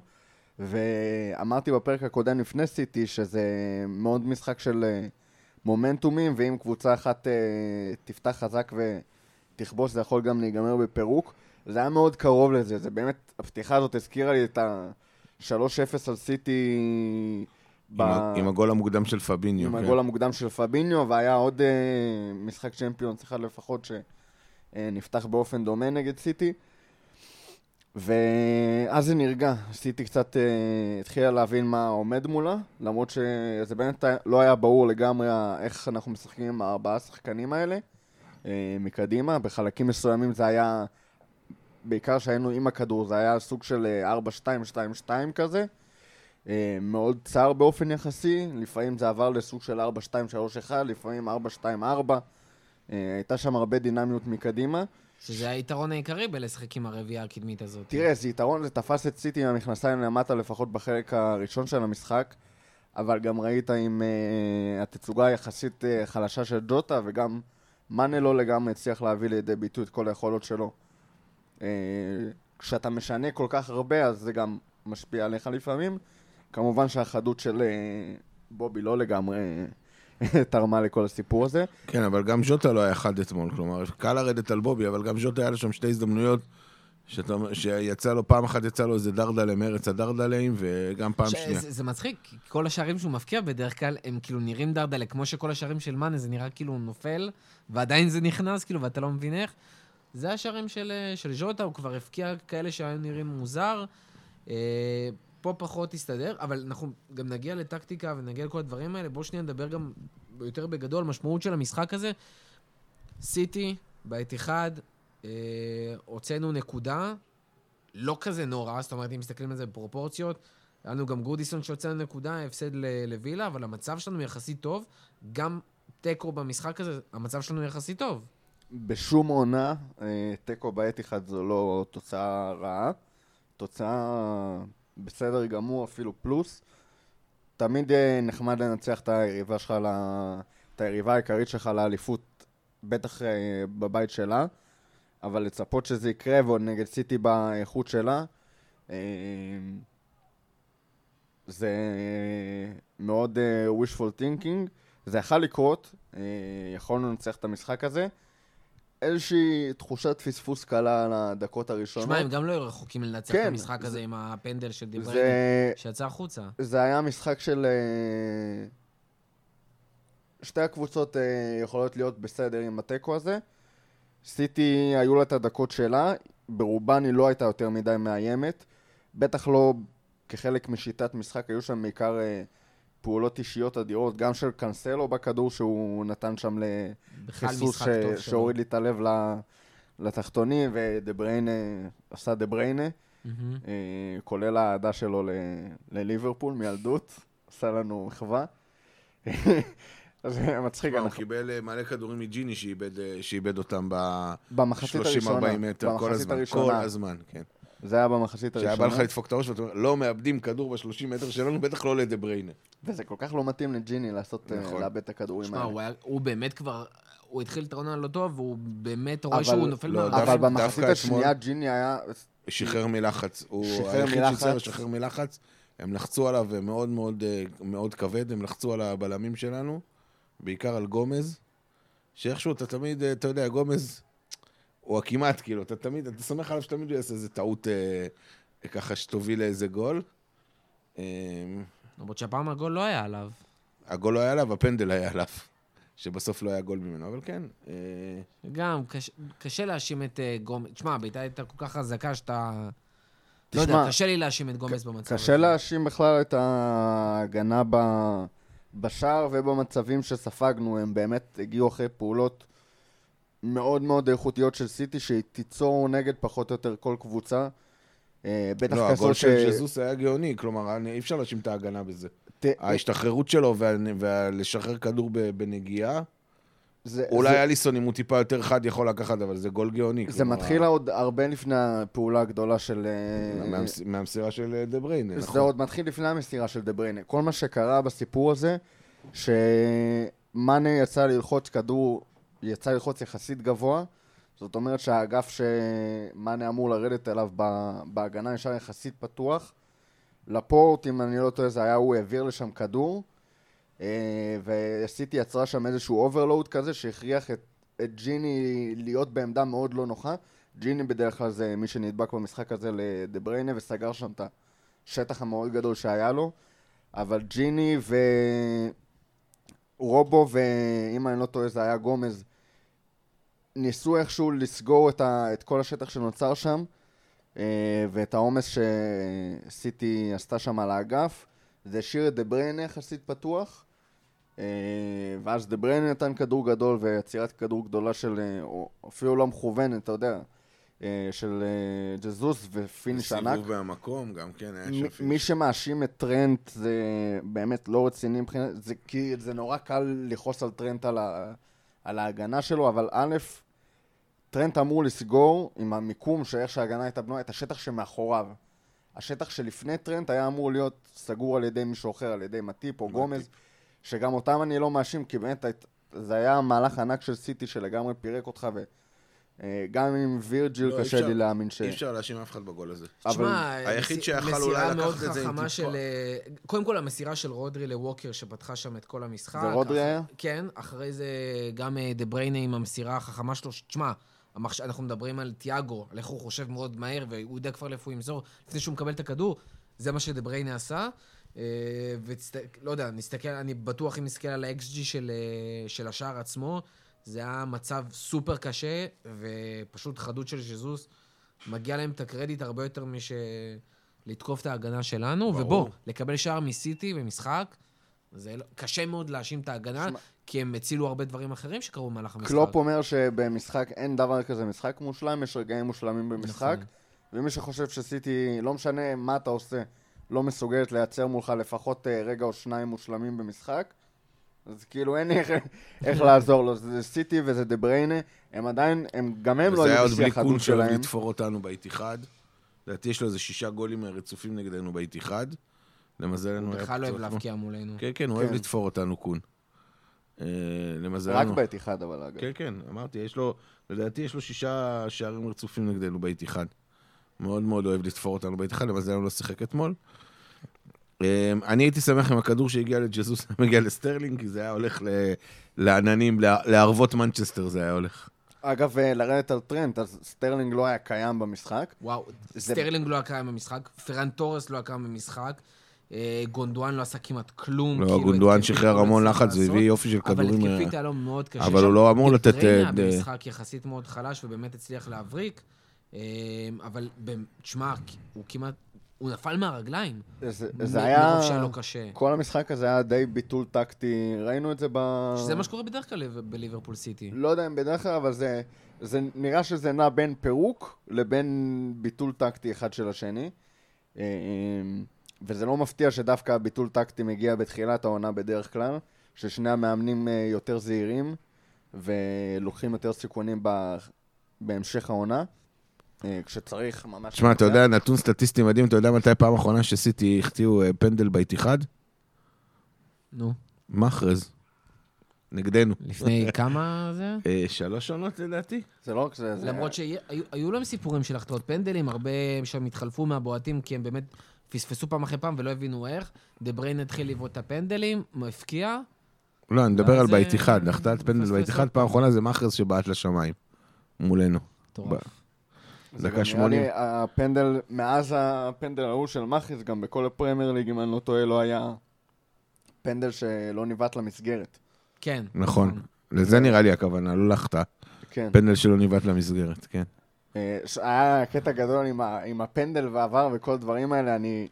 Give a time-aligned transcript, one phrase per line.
[0.60, 3.44] ואמרתי בפרק הקודם לפני סיטי שזה
[3.88, 4.86] מאוד משחק של
[5.66, 7.34] מומנטומים, ואם קבוצה אחת אה,
[8.06, 8.72] תפתח חזק
[9.56, 11.34] ותכבוש, זה יכול גם להיגמר בפירוק.
[11.66, 15.52] זה היה מאוד קרוב לזה, זה באמת, הפתיחה הזאת הזכירה לי את ה-3-0
[16.08, 17.46] על סיטי.
[18.00, 19.68] ה- עם הגול המוקדם של פביניו.
[19.68, 19.84] עם כן.
[19.84, 21.68] הגול המוקדם של פביניו, והיה עוד אה,
[22.34, 23.88] משחק צ'מפיונס אחד לפחות
[24.76, 26.54] שנפתח באופן דומה נגד סיטי.
[27.96, 30.42] ואז זה נרגע, סיטי קצת אה,
[31.00, 35.28] התחילה להבין מה עומד מולה, למרות שזה באמת לא היה ברור לגמרי
[35.60, 37.80] איך אנחנו משחקים עם הארבעה השחקנים האלה אה,
[38.80, 39.40] מקדימה.
[39.40, 40.86] בחלקים מסוימים זה היה,
[41.84, 44.20] בעיקר שהיינו עם הכדור, זה היה סוג של אה,
[45.06, 45.66] 4-2-2-2 כזה.
[46.50, 51.32] אה, מאוד צר באופן יחסי, לפעמים זה עבר לסוג של 4-2-3-1, לפעמים 4-2-4.
[52.92, 54.84] אה, הייתה שם הרבה דינמיות מקדימה.
[55.20, 57.86] שזה היתרון העיקרי בלשחק עם הרביעייה הקדמית הזאת.
[57.88, 62.36] תראה, זה יתרון, זה תפס את סיטי עם המכנסיים למטה, לפחות בחלק הראשון של המשחק,
[62.96, 67.42] אבל גם ראית עם uh, התצוגה היחסית uh, חלשה של ג'וטה, וגם
[67.92, 70.72] מאנה לא לגמרי הצליח להביא לידי ביטוי את כל היכולות שלו.
[71.60, 71.64] Uh,
[72.60, 75.98] כשאתה משנה כל כך הרבה, אז זה גם משפיע עליך לפעמים.
[76.54, 78.22] כמובן שהחדות של uh,
[78.52, 79.38] בובי לא לגמרי
[80.22, 81.66] אה, תרמה לכל הסיפור הזה.
[81.88, 83.52] כן, אבל גם ז'וטה לא היה חד אתמול.
[83.56, 86.40] כלומר, קל לרדת על בובי, אבל גם ז'וטה היה לו שם שתי הזדמנויות.
[87.12, 91.60] שאתה, שיצא לו, פעם אחת יצא לו איזה דרדלה מארץ הדרדלים, וגם פעם ש- שנייה.
[91.60, 92.18] זה, זה מצחיק,
[92.48, 96.18] כל השערים שהוא מבקיע בדרך כלל הם כאילו נראים דרדלה, כמו שכל השערים של מאנה
[96.18, 97.30] זה נראה כאילו הוא נופל,
[97.70, 99.54] ועדיין זה נכנס, כאילו, ואתה לא מבין איך.
[100.14, 103.86] זה השערים של, אה, של ז'וטה, הוא כבר הבקיע כאלה שהיו נראים מוזר.
[104.50, 104.56] אה,
[105.42, 109.10] פה פחות הסתדר, אבל אנחנו גם נגיע לטקטיקה ונגיע לכל הדברים האלה.
[109.10, 109.92] בואו שנייה נדבר גם
[110.42, 112.12] יותר בגדול, משמעות של המשחק הזה.
[113.22, 113.76] סיטי,
[114.06, 114.72] בעת אחד,
[116.06, 117.14] הוצאנו נקודה,
[117.96, 120.50] לא כזה נורא, זאת אומרת, אם מסתכלים על זה בפרופורציות,
[120.84, 122.72] היה לנו גם גודיסון שהוצאנו נקודה, הפסד
[123.08, 124.86] לווילה, אבל המצב שלנו יחסית טוב.
[125.34, 125.60] גם
[126.02, 128.26] תיקו במשחק הזה, המצב שלנו יחסית טוב.
[128.72, 132.92] בשום עונה, אה, תיקו בעת אחד זו לא תוצאה רעה.
[133.58, 134.58] תוצאה
[134.98, 136.62] בסדר גמור, אפילו פלוס.
[137.58, 139.72] תמיד אה, נחמד לנצח את היריבה שלך,
[140.76, 142.46] את היריבה העיקרית שלך לאליפות,
[142.84, 144.46] בטח אה, בבית שלה,
[145.24, 148.26] אבל לצפות שזה יקרה, ועוד נגד סיטי באיכות שלה,
[148.90, 148.96] אה,
[151.48, 151.70] זה
[153.00, 154.70] מאוד אה, wishful thinking.
[155.06, 156.22] זה יכול לקרות, אה,
[156.76, 158.08] יכולנו לנצח את המשחק הזה.
[159.02, 162.10] איזושהי תחושת פספוס קלה על הדקות הראשונות.
[162.10, 164.86] שמע, הם גם לא היו רחוקים לנצח כן, את המשחק זה- הזה עם הפנדל של
[164.90, 166.42] דיבריינה, זה, שיצא החוצה.
[166.58, 167.66] זה היה משחק של...
[170.44, 171.16] שתי הקבוצות
[171.64, 173.40] יכולות להיות בסדר עם התיקו הזה.
[174.26, 176.14] סיטי, היו לה את הדקות שלה,
[176.50, 178.66] ברובן היא לא הייתה יותר מדי מאיימת.
[179.16, 179.74] בטח לא
[180.30, 182.44] כחלק משיטת משחק, היו שם בעיקר אה,
[183.02, 186.58] פעולות אישיות אדירות, גם של קאנסלו בכדור שהוא נתן שם
[187.28, 187.88] לחיסוס ש...
[188.18, 189.00] שהוריד לי את הלב.
[190.00, 191.52] לתחתונים, ודה בריינה
[192.10, 192.88] עשה דה בריינה.
[193.26, 193.58] מהמם.
[193.68, 195.30] אה, כולל האהדה שלו ל-
[195.92, 198.46] לליברפול מילדות, עשה לנו מחווה.
[200.28, 203.90] זה מצחיק, הוא קיבל אה, מלא כדורים מג'יני שאיבד, אה, אותם
[204.52, 207.42] במחצית ב-30-40 הראשונה, מטר, כל הזמן, כל הראשונה, הזמן, כן.
[207.84, 210.76] זה היה במחצית שהיה בא לך הראשונה, לדפוק את הראש ואתה אומר, לא מאבדים כדור
[210.76, 212.52] ב-30 מטר שלנו, בטח לא לדה בריינה.
[212.84, 214.82] וזה כל כך לא מתאים לג'יני לעשות, אה, נכון.
[214.82, 215.92] לאבד את הכדורים האלה.
[216.02, 216.86] הוא באמת כבר,
[217.28, 220.08] הוא התחיל את העונה לא טוב, והוא באמת רואה אבל- שהוא נופל לא.
[220.08, 221.98] אבל במחצית השנייה ג'יני היה...
[222.48, 223.44] שחרר מלחץ.
[223.50, 224.16] הוא היחיד.
[224.24, 225.40] שהצליח לשחרר מלחץ.
[225.80, 226.90] הם לחצו עליו מאוד
[227.62, 229.80] מאוד כבד, הם לחצו על הבלמים שלנו,
[230.44, 231.40] בעיקר על גומז,
[232.14, 234.02] שאיכשהו אתה תמיד, אה, אתה יודע, גומז,
[234.82, 238.08] הוא הכמעט, כאילו, אתה תמיד, אתה סומך עליו שתמיד הוא יעשה איזה טעות אה,
[238.70, 240.02] ככה שתוביל לאיזה גול.
[240.98, 241.04] אה,
[242.00, 243.30] למרות שהפעם הגול לא היה עליו.
[243.88, 245.26] הגול לא היה עליו, הפנדל היה עליו,
[245.96, 247.44] שבסוף לא היה גול ממנו, אבל כן.
[247.68, 247.74] אה,
[248.52, 250.72] גם, קשה, קשה להאשים את uh, גומז.
[250.74, 252.70] תשמע, הביתה הייתה כל כך חזקה שאתה...
[253.56, 257.76] לא תשמע, יודע, קשה לי להאשים את גומז במצב קשה להאשים בכלל את ההגנה ב...
[258.74, 262.44] בשער ובמצבים שספגנו, הם באמת הגיעו אחרי פעולות
[263.44, 267.48] מאוד מאוד איכותיות של סיטי, שהיא תיצור נגד פחות או יותר כל קבוצה.
[268.26, 269.22] אה, בטח לא, הגול ש...
[269.22, 272.08] של ז'זוס היה גאוני, כלומר, אני- אי אפשר להאשים את ההגנה בזה.
[272.40, 273.56] ת- ההשתחררות שלו
[274.00, 276.02] ולשחרר כדור בנגיעה,
[276.84, 280.06] זה, אולי זה, אליסון, אם הוא טיפה יותר חד, יכול לקחת, אבל זה גול גאוני.
[280.10, 282.88] זה כלומר, מתחיל עוד הרבה לפני הפעולה הגדולה של...
[282.88, 285.42] אה, מהמס- מהמסירה של אה, דה בריינה, זה נכון.
[285.42, 287.04] עוד מתחיל לפני המסירה של דה בריינה.
[287.04, 288.58] כל מה שקרה בסיפור הזה,
[289.14, 292.02] שמאנה יצא ללחוץ כדור,
[292.44, 293.84] יצא ללחוץ יחסית גבוה,
[294.40, 299.54] זאת אומרת שהאגף שמאנה אמור לרדת אליו ב- בהגנה נשאר יחסית פתוח.
[300.28, 303.04] לפורט, אם אני לא טועה, זה היה הוא העביר לשם כדור,
[304.44, 307.40] וסיטי יצרה שם איזשהו overload כזה שהכריח את,
[307.82, 310.16] את ג'יני להיות בעמדה מאוד לא נוחה.
[310.60, 314.22] ג'יני בדרך כלל זה מי שנדבק במשחק הזה לדה בריינה וסגר שם את
[314.88, 316.32] השטח המאוד גדול שהיה לו,
[316.94, 317.78] אבל ג'יני
[319.80, 322.24] ורובו ואם אני לא טועה זה היה גומז
[323.56, 325.34] ניסו איכשהו לסגור את, ה...
[325.34, 326.64] את כל השטח שנוצר שם
[327.38, 328.58] אה, ואת העומס
[329.48, 331.26] שסיטי עשתה שם על האגף.
[331.66, 333.66] זה השאיר את דה בריינה יחסית פתוח.
[334.40, 334.46] אה,
[335.24, 339.92] ואז דה בריינה נתן כדור גדול ויצירת כדור גדולה של, אה, אפילו לא מכוונת, אתה
[339.92, 340.20] יודע,
[340.84, 341.44] אה, של
[342.02, 343.36] ג'זוס ו finish ענק.
[343.36, 345.20] סיבוב מהמקום, גם כן, היה שם מי.
[345.20, 346.74] שמאשים את טרנט זה
[347.24, 351.34] באמת לא רציני מבחינת, זה כי זה נורא קל לכעוס על טרנט על, ה,
[351.84, 353.18] על ההגנה שלו, אבל א',
[354.30, 358.28] טרנט אמור לסגור עם המיקום של איך שההגנה הייתה בנויה, את השטח שמאחוריו.
[358.96, 362.90] השטח שלפני טרנט היה אמור להיות סגור על ידי מישהו אחר, על ידי מטיפ או
[362.90, 363.30] גומז,
[363.84, 365.46] שגם אותם אני לא מאשים, כי באמת
[365.94, 368.48] זה היה מהלך ענק של סיטי שלגמרי פירק אותך,
[369.40, 371.62] וגם עם וירג'יל לא, קשה אפשר- לי להאמין ש...
[371.62, 372.86] אי אפשר להאשים אף אחד בגול הזה.
[373.06, 375.50] אבל- תשמע, היחיד מס- שיכל אולי מסירה לקחת מאוד את זה עם חכמה טיפה.
[375.50, 375.76] של...
[375.76, 379.42] אה, קודם כל, המסירה של רודרי לווקר שפתחה שם את כל המשחק.
[379.42, 380.02] זה רודרי אח- היה?
[380.18, 381.06] כן, אחרי זה
[381.54, 383.52] גם אה, דה בריינה עם המסירה החכמה שלו.
[383.68, 383.92] תשמע,
[384.36, 384.62] המחש...
[384.62, 387.94] אנחנו מדברים על תיאגו, על איך הוא חושב מאוד מהר, והוא יודע כבר לאיפה הוא
[387.94, 389.38] ימסור לפני שהוא מקבל את הכדור.
[389.78, 390.90] זה מה שדה בריינה עשה.
[391.38, 391.44] אה,
[392.04, 392.38] וצט...
[392.62, 396.62] לא יודע, נסתכל, אני בטוח אם נסתכל על ה-XG של, אה, של השער עצמו,
[397.04, 398.86] זה היה מצב סופר קשה,
[399.20, 400.88] ופשוט חדות של ז'זוס.
[401.48, 403.12] מגיע להם את הקרדיט הרבה יותר מש...
[404.06, 405.42] לתקוף את ההגנה שלנו, ברור.
[405.46, 407.56] ובוא, לקבל שער מסיטי במשחק,
[408.12, 408.44] זה לא...
[408.56, 412.32] קשה מאוד להאשים את ההגנה, שמע- כי הם הצילו הרבה דברים אחרים שקרו במהלך המשחק.
[412.32, 416.58] קלופ אומר שבמשחק אין דבר כזה משחק מושלם, יש רגעים מושלמים במשחק.
[416.58, 416.66] נכון.
[417.14, 419.64] ומי שחושב שסיטי, לא משנה מה אתה עושה,
[420.12, 423.74] לא מסוגלת לייצר מולך לפחות אה, רגע או שניים מושלמים במשחק,
[424.46, 425.32] אז כאילו אין איך,
[425.86, 426.56] איך לעזור לו.
[426.56, 428.00] זה סיטי וזה דה בריינה,
[428.34, 430.80] הם עדיין, הם, גם הם לא וזה היה היו עוד בלי בשיא החדות שאוהב שלהם.
[430.80, 431.98] לתפור אותנו באיתיחד.
[432.68, 435.28] לדעתי יש לו איזה שישה גולים רצופים נגדנו באיתיחד.
[436.00, 437.00] למזלנו הוא בכלל לא אוהב.
[437.00, 437.74] להבקיע מולנו.
[437.78, 438.36] כן, כן, הוא אוהב כן.
[438.36, 439.20] לתפור אותנו קון.
[440.22, 440.26] אה,
[440.80, 441.32] למזלנו.
[441.32, 442.22] רק באתיחאד אבל אגב.
[442.22, 443.36] כן, כן, אמרתי, יש לו,
[443.70, 446.46] לדעתי יש לו שישה שערים רצופים נגדנו באיתיחד.
[447.22, 449.74] מאוד מאוד אוהב לתפור אותנו באיתיחד, למזלנו לא שיחק אתמול.
[451.02, 454.82] אה, אני הייתי שמח אם הכדור שהגיע לג'זוס היה מגיע לסטרלינג, כי זה היה הולך
[454.82, 455.14] ל-
[455.58, 458.10] לעננים, לערבות מנצ'סטר זה היה הולך.
[458.42, 461.76] אגב, אה, לרדת על טרנט, אז סטרלינג לא היה קיים במשחק.
[461.82, 465.42] וואו, זה- סטרלינג לא היה קיים במשחק, פרן תורס לא היה קיים במשחק,
[465.94, 467.82] אה, גונדואן לא עשה כמעט כלום.
[467.82, 470.30] לא, כאילו, גונדואן שחרר המון לחץ והביא יופי של כדורים.
[470.42, 471.46] אבל אה, התקפית היה לו מאוד קשה.
[471.46, 471.74] אבל הוא.
[471.74, 475.42] לא אמור לתת, דבריינה אה, ד- במשחק יחסית מאוד חלש, ובאמת הצליח להבריק.
[475.94, 476.00] אה,
[476.64, 476.90] אבל,
[477.42, 477.74] תשמע,
[478.14, 478.54] הוא כמעט,
[478.98, 480.02] הוא נפל מהרגליים.
[480.22, 481.12] זה, היה...
[481.14, 481.92] מרוב שהיה לו קשה.
[481.94, 485.14] כל המשחק הזה היה די ביטול טקטי, ראינו את זה ב...
[485.18, 487.12] שזה מה שקורה בדרך כלל בליברפול סיטי.
[487.14, 488.42] לא יודע אם בדרך כלל, אבל זה,
[488.82, 493.30] זה נראה שזה נע בין פירוק לבין ביטול טקטי אחד של השני.
[493.98, 494.04] אה,
[495.22, 498.78] וזה לא מפתיע שדווקא הביטול טקטי מגיע בתחילת העונה בדרך כלל,
[499.16, 501.16] ששני המאמנים אה, יותר זהירים
[501.74, 503.44] ולוקחים יותר סיכונים.
[504.42, 505.24] בהמשך העונה.
[506.06, 507.14] אה, כשצריך ממש...
[507.14, 507.46] תשמע, אתה.
[507.46, 511.58] יודע, נתון סטטיסטי מדהים, אתה יודע מתי פעם אחרונה שסיטי החטיאו אה, פנדל באיתיחד?
[513.14, 513.34] נו,
[513.70, 514.32] מחרז.
[515.32, 515.76] נגדנו.
[515.86, 517.18] לפני כמה זה?
[517.26, 518.62] אה, שלוש עונות לדעתי?
[518.84, 519.38] זה לא רק זה...
[519.38, 519.46] זה...
[519.46, 522.10] למרות שהיו להם סיפורים של החטאות פנדלים, הרבה
[522.44, 524.04] שם התחלפו מהבועטים, כי הם באמת
[524.50, 526.12] פספסו פעם אחרי פעם ולא הבינו איך.
[526.42, 528.80] דה בריין התחיל לבעוט את הפנדלים, הוא הפקיע.
[529.52, 531.86] לא, אני מדבר על אה, באיתיחד, החטאת פנדל עוד פעם פעם.
[531.86, 533.34] אחרונה זה מחרז שבעט לשמיים.
[534.00, 534.40] מולנו.
[534.72, 535.21] מטורף.
[535.94, 536.62] דקה גם נראה 80.
[536.62, 541.26] לי, הפנדל, מאז הפנדל ההוא של מכריס, גם בכל הפרמייר ליג, אם אני לא טועה,
[541.26, 541.74] לא היה
[542.82, 544.58] פנדל שלא ניווט למסגרת.
[545.02, 545.26] כן.
[545.36, 545.82] נכון.
[546.12, 547.64] לזה נראה לי הכוונה, לא להחטאה.
[548.12, 548.30] כן.
[548.34, 549.84] פנדל שלא ניווט למסגרת, כן.
[550.36, 554.48] אה, היה קטע גדול עם, ה, עם הפנדל ו VAR וכל הדברים האלה, אני...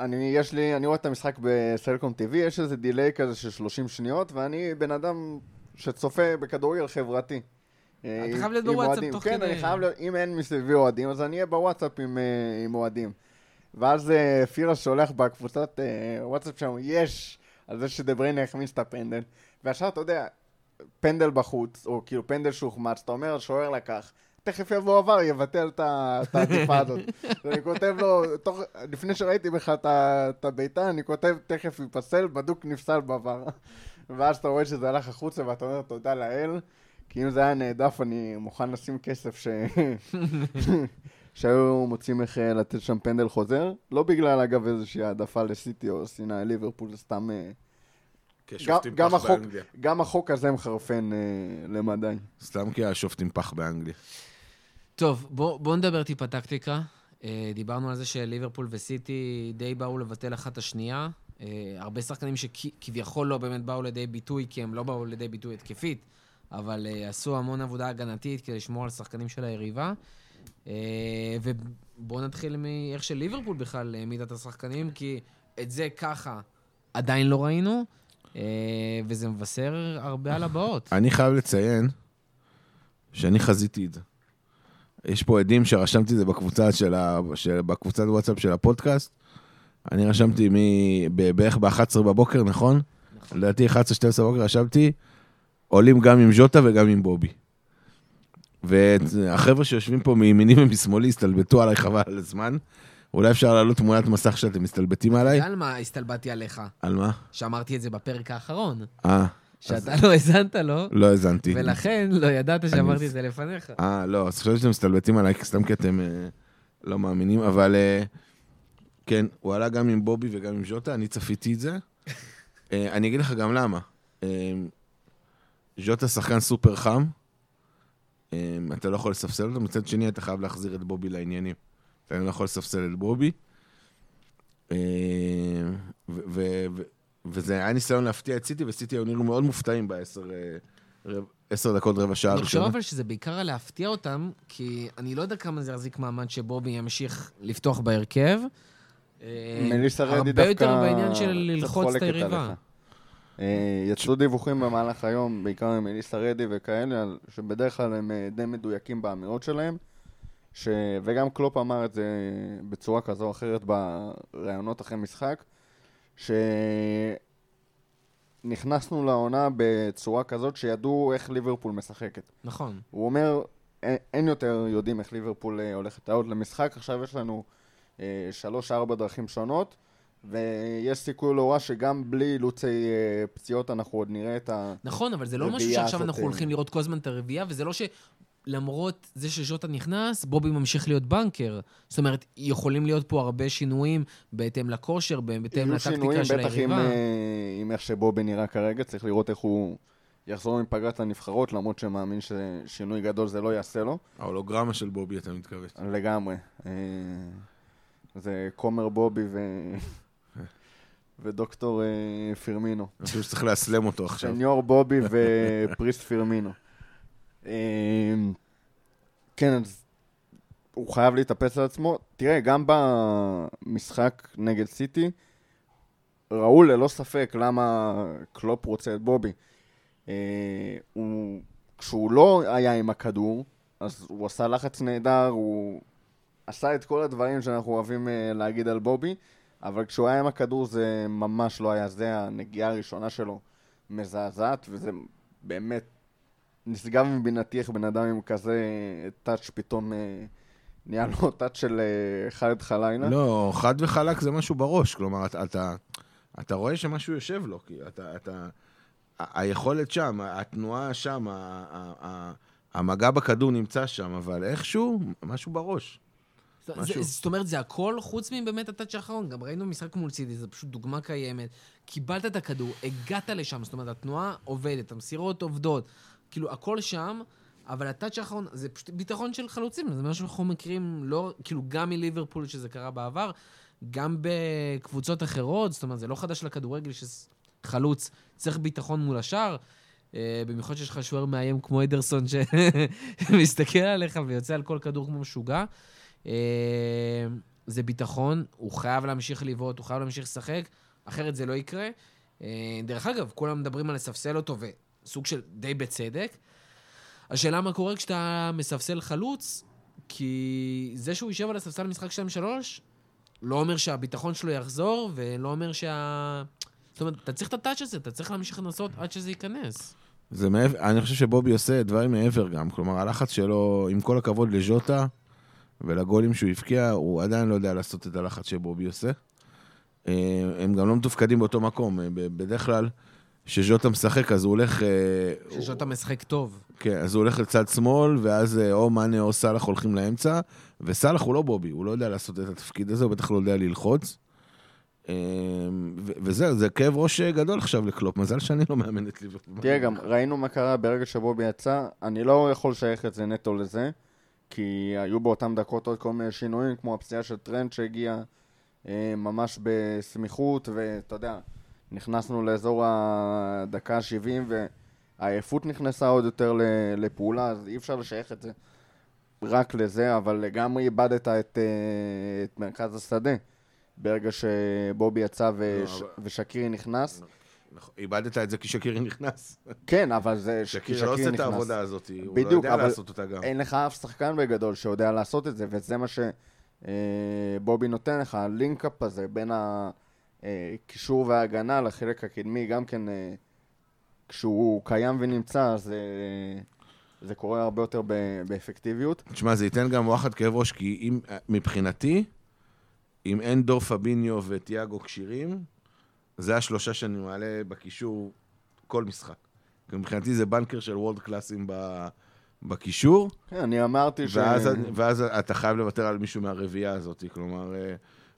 [0.00, 3.88] אני, יש לי, אני רואה את המשחק בסלקום TV, יש איזה delay כזה של 30
[3.88, 5.38] שניות, ואני בן אדם
[5.74, 7.40] שצופה בכדורגל חברתי.
[8.04, 9.04] אה, אתה חייב להיות בוואטסאפ.
[9.12, 9.46] תוך כן, כדי.
[9.46, 13.12] אני חייב להיות, אם אין מסביבי אוהדים, אז אני אהיה בוואטסאפ עם, אה, אוהדים.
[13.74, 15.80] ואז אה, פירה שולח בקבוצת
[16.22, 19.22] וואטסאפ שלנו, יש, על זה שדבריינה החמיץ את הפנדל.
[19.64, 20.26] וישר, אתה יודע,
[21.00, 24.12] פנדל בחוץ, או כאילו פנדל שהוחמץ, אתה אומר, השוער לקח.
[24.44, 25.80] תכף יבוא עבר, יבטל את
[26.32, 27.00] העדיפה הזאת.
[27.44, 28.60] ואני כותב לו, תוך,
[28.92, 33.44] לפני שראיתי בך את ה- את הבעיטה, אני כותב, תכף ייפסל, בדוק נפסל בעבר.
[34.16, 36.60] ואז אתה רואה שזה הלך החוצה, ואתה אומר, תודה לאל,
[37.14, 39.48] כי אם זה היה נעדף, אני מוכן לשים כסף ש...
[41.34, 43.72] שהיו מוצאים איך אה, לתת שם פנדל חוזר.
[43.92, 47.30] לא בגלל, אגב, איזושהי העדפה לסיטי או שנאה לליברפול, זה סתם...
[47.30, 47.50] אה,
[48.66, 49.64] גם, גם, פח החוק, באנגליה.
[49.80, 51.18] גם החוק הזה מחרפן אה,
[51.68, 52.14] למדי.
[52.42, 53.94] סתם כי השופטים פח באנגליה.
[54.96, 56.80] טוב, בואו בוא נדבר טיפה טקטיקה.
[57.24, 61.08] אה, דיברנו על זה שליברפול וסיטי די באו לבטל אחת השנייה.
[61.40, 61.46] אה,
[61.78, 66.04] הרבה שחקנים שכביכול לא באמת באו לידי ביטוי, כי הם לא באו לידי ביטוי התקפית,
[66.58, 69.92] אבל אה, עשו המון עבודה הגנתית כדי לשמור על השחקנים של היריבה.
[70.66, 70.72] אה,
[71.42, 75.20] ובואו נתחיל מאיך שליברפול בכלל העמידה את השחקנים, כי
[75.60, 76.40] את זה ככה
[76.94, 77.84] עדיין לא ראינו,
[78.36, 78.42] אה,
[79.08, 80.88] וזה מבשר הרבה על הבאות.
[80.92, 81.88] אני חייב לציין
[83.12, 84.00] שאני חזיתי את זה.
[85.04, 87.20] יש פה עדים שרשמתי את זה בקבוצה של ה...
[87.34, 87.60] של...
[87.62, 89.10] בקבוצת וואטסאפ של הפודקאסט.
[89.92, 90.56] אני רשמתי מ...
[91.36, 92.80] בערך ב-11 בבוקר, נכון?
[93.16, 93.38] נכון.
[93.38, 93.70] לדעתי 11-12
[94.18, 94.92] בבוקר רשמתי,
[95.74, 97.28] עולים גם עם ז'וטה וגם עם בובי.
[98.62, 102.56] והחבר'ה שיושבים פה מימיני ומשמאלי הסתלבטו עליי חבל על הזמן.
[103.14, 105.40] אולי אפשר להעלות תמונת מסך שאתם מסתלבטים עליי?
[105.40, 106.62] על מה הסתלבטתי עליך?
[106.82, 107.10] על מה?
[107.32, 109.26] שאמרתי את זה בפרק האחרון, אה,
[109.60, 111.52] שאתה לא האזנת לו, לא האזנתי.
[111.56, 113.72] ולכן לא ידעת שאמרתי את זה לפניך.
[113.80, 116.06] אה, לא, אז חשבתי שאתם מסתלבטים עליי, סתם כי אתם אה,
[116.84, 118.02] לא מאמינים, אבל אה,
[119.06, 121.78] כן, הוא עלה גם עם בובי וגם עם ז'וטה, אני צפיתי את זה.
[122.72, 123.78] אה, אני אגיד לך גם למה.
[125.78, 127.04] ז'וטה שחקן סופר חם,
[128.32, 131.54] אה, אתה לא יכול לספסל אותו, מצד שני אתה חייב להחזיר את בובי לעניינים.
[132.06, 133.30] אתה לא יכול לספסל את בובי.
[134.70, 134.76] ו-
[136.08, 136.82] ו- ו-
[137.26, 141.12] וזה היה ניסיון להפתיע את סיטי, וסיטי היו נראו מאוד מופתעים בעשר אה,
[141.50, 142.72] עשר דקות, רבע שעה אני חושב הראשונה.
[142.72, 147.32] אבל שזה בעיקר להפתיע אותם, כי אני לא יודע כמה זה יחזיק מעמד שבובי ימשיך
[147.40, 148.40] לפתוח בהרכב.
[149.22, 150.50] אה, מליסה רדי הרבה דווקא...
[150.50, 152.54] יותר בעניין של ללחוץ את היריבה.
[153.40, 158.44] אה, יצאו דיווחים במהלך היום, בעיקר עם אליסה רדי וכאלה, שבדרך כלל הם אה, די
[158.46, 159.76] מדויקים באמירות שלהם.
[160.52, 160.68] ש...
[161.02, 162.04] וגם קלופ אמר את זה
[162.68, 165.44] בצורה כזו או אחרת בראיונות אחרי משחק,
[168.44, 172.32] שנכנסנו לעונה בצורה כזאת שידעו איך ליברפול משחקת.
[172.44, 172.80] נכון.
[172.90, 173.42] הוא אומר,
[173.82, 177.44] אין, אין יותר יודעים איך ליברפול אה, הולכת לעלות למשחק, עכשיו יש לנו
[178.00, 179.76] אה, שלוש-ארבע דרכים שונות,
[180.30, 184.74] ויש סיכוי לא רע שגם בלי אילוצי אה, פציעות אנחנו עוד נראה את ה...
[184.84, 187.06] נכון, אבל זה לא משהו הרביעייה שעכשיו הזאת, אנחנו אה, הולכים לראות כל הזמן את
[187.06, 191.60] הרביעייה, וזה לא שלמרות זה שז'וטה נכנס, בובי ממשיך להיות בנקר.
[191.88, 196.58] זאת אומרת, יכולים להיות פה הרבה שינויים בהתאם לכושר, בהתאם יהיו שינויים, לטקטיקה של בטח
[196.58, 196.90] עם, היריבה.
[196.90, 199.76] אה, עם איך שבובי נראה כרגע, צריך לראות איך הוא
[200.26, 205.32] יחזור מפגרת הנבחרות, למרות שמאמין ששינוי גדול זה לא יעשה לו, ההולוגרמה של בובי, אתה
[205.32, 205.68] מתכוון.
[205.92, 206.36] לגמרי.
[206.66, 206.72] אה,
[208.14, 209.38] זה כומר בובי ו...
[211.18, 212.86] ודוקטור אה, פירמינו.
[213.00, 214.30] אני חושב שצריך לאסלם אותו עכשיו.
[214.30, 216.50] סניור בובי ופריסט פירמינו.
[217.46, 218.32] אמ,
[219.36, 219.84] כן, אז
[220.74, 221.98] הוא חייב להתאפס על עצמו.
[222.16, 225.10] תראה, גם במשחק נגד סיטי,
[226.30, 227.94] ראו ללא ספק למה
[228.32, 229.32] קלופ רוצה את בובי.
[230.08, 231.40] אה, הוא,
[231.78, 233.44] כשהוא לא היה עם הכדור,
[233.80, 235.80] אז הוא עשה לחץ נהדר, הוא
[236.46, 239.14] עשה את כל הדברים שאנחנו אוהבים אה, להגיד על בובי,
[239.64, 243.40] אבל כשהוא היה עם הכדור זה ממש לא היה זה, הנגיעה הראשונה שלו
[243.90, 244.90] מזעזעת, וזה
[245.42, 245.84] באמת
[246.66, 248.62] נשגב מבינתי איך בן אדם עם כזה
[249.22, 250.24] טאץ' פתאום אה,
[250.86, 253.08] נהיה לו טאץ' של אה, חאלד חלילה.
[253.08, 254.94] לא, חד וחלק זה משהו בראש.
[254.94, 255.76] כלומר, אתה, אתה,
[256.40, 257.58] אתה רואה שמשהו יושב לו.
[257.66, 258.48] כי אתה, אתה,
[259.18, 262.32] היכולת שם, התנועה שם, ה- ה- ה-
[262.74, 266.00] המגע בכדור נמצא שם, אבל איכשהו, משהו בראש.
[266.76, 267.02] משהו.
[267.02, 269.28] זה- זאת אומרת, זה הכל חוץ מבאמת הטאצ' האחרון.
[269.28, 271.50] גם ראינו משחק מול סיטי, זו פשוט דוגמה קיימת.
[271.86, 275.86] קיבלת את הכדור, הגעת לשם, זאת אומרת, התנועה עובדת, המסירות עובדות.
[276.30, 277.20] כאילו, הכל שם,
[277.66, 279.86] אבל הטאצ' האחרון, זה פשוט ביטחון של חלוצים.
[279.92, 283.30] זה משהו שאנחנו מכירים, לא, כאילו, גם מליברפול, שזה קרה בעבר,
[283.90, 286.90] גם בקבוצות אחרות, זאת אומרת, זה לא חדש לכדורגל
[287.64, 289.56] שחלוץ צריך ביטחון מול השאר.
[290.14, 292.24] אה, במיוחד שיש לך שוער מאיים כמו אדרסון
[293.28, 295.64] שמסתכל עליך ויוצא על כל כדור כמו משוגע.
[296.26, 296.32] אה,
[297.66, 300.68] זה ביטחון, הוא חייב להמשיך לבעוט, הוא חייב להמשיך לשחק,
[301.04, 301.88] אחרת זה לא יקרה.
[302.42, 304.56] אה, דרך אגב, כולם מדברים על לספסל אותו,
[305.04, 306.36] וסוג של די בצדק.
[307.30, 309.64] השאלה מה קורה כשאתה מספסל חלוץ,
[310.08, 312.40] כי זה שהוא יישב על הספסל משחק 2-3,
[313.42, 316.42] לא אומר שהביטחון שלו יחזור, ולא אומר שה...
[316.92, 319.94] זאת אומרת, אתה צריך את הטאץ' הזה, אתה צריך להמשיך לנסות עד שזה ייכנס.
[320.30, 322.70] זה מעבר, אני חושב שבובי עושה דברים מעבר גם.
[322.70, 325.06] כלומר, הלחץ שלו, עם כל הכבוד לז'וטה
[325.86, 329.10] ולגולים שהוא הבקיע, הוא עדיין לא יודע לעשות את הלחץ שבובי עושה.
[330.08, 330.14] אה,
[330.58, 332.00] הם גם לא מתופקדים באותו מקום.
[332.00, 332.88] אה, ב- בדרך כלל,
[333.46, 334.82] כשז'וטה משחק, אז הוא הולך...
[334.82, 334.88] אה,
[335.60, 336.60] שז'וטה משחק טוב.
[336.78, 340.40] כן, אז הוא הולך לצד שמאל, ואז או מאנה או סאלח הולכים לאמצע,
[340.80, 343.56] וסאלח הוא לא בובי, הוא לא יודע לעשות את התפקיד הזה, הוא בטח לא יודע
[343.56, 344.18] ללחוץ.
[345.08, 349.54] ו- וזהו, זה כאב ראש גדול עכשיו לקלופ, מזל שאני לא מאמן את ליברפול.
[349.60, 353.54] תראה, גם ראינו מה קרה ברגע שבובי יצא, אני לא יכול לשייך את זה נטו
[353.54, 353.90] לזה,
[354.54, 358.22] כי היו באותן דקות עוד כל מיני שינויים, כמו הפציעה של טרנט שהגיע
[358.88, 361.38] אה, ממש בסמיכות, ואתה יודע,
[361.92, 364.52] נכנסנו לאזור הדקה ה-70,
[365.18, 366.54] והעייפות נכנסה עוד יותר
[366.96, 368.52] לפעולה, אז אי אפשר לשייך את זה
[369.42, 371.62] רק לזה, אבל לגמרי איבדת את, אה,
[372.44, 373.34] את מרכז השדה.
[373.96, 376.02] ברגע שבובי יצא וש...
[376.02, 377.22] אבל- ושקירי נכנס.
[377.74, 379.58] נכון, איבדת את זה כי שקירי נכנס.
[379.86, 380.66] כן, אבל זה...
[380.66, 383.42] שקירי לא עושה את העבודה הזאת, הוא לא יודע לעשות אותה גם.
[383.42, 386.06] אין לך אף שחקן בגדול שיודע לעשות את זה, וזה מה
[387.60, 389.50] שבובי נותן לך, הלינקאפ הזה בין
[390.42, 393.34] הקישור וההגנה לחלק הקדמי, גם כן, אה,
[394.28, 396.62] כשהוא קיים ונמצא, אז אה,
[397.20, 398.02] זה קורה הרבה יותר
[398.48, 399.22] באפקטיביות.
[399.32, 402.24] תשמע, זה ייתן גם וואחד כאב ראש, כי אם, מבחינתי,
[403.26, 405.73] אם אין דור פביניו וטיאגו כשירים,
[406.38, 408.32] זה השלושה שאני מעלה בקישור
[408.86, 409.36] כל משחק.
[409.90, 412.08] כי מבחינתי זה בנקר של וורד קלאסים ב-
[412.62, 414.36] בקישור, כן, אני אמרתי ש...
[414.36, 417.94] ואז, ואז אתה חייב לוותר על מישהו מהרביעייה הזאת, כלומר, אה,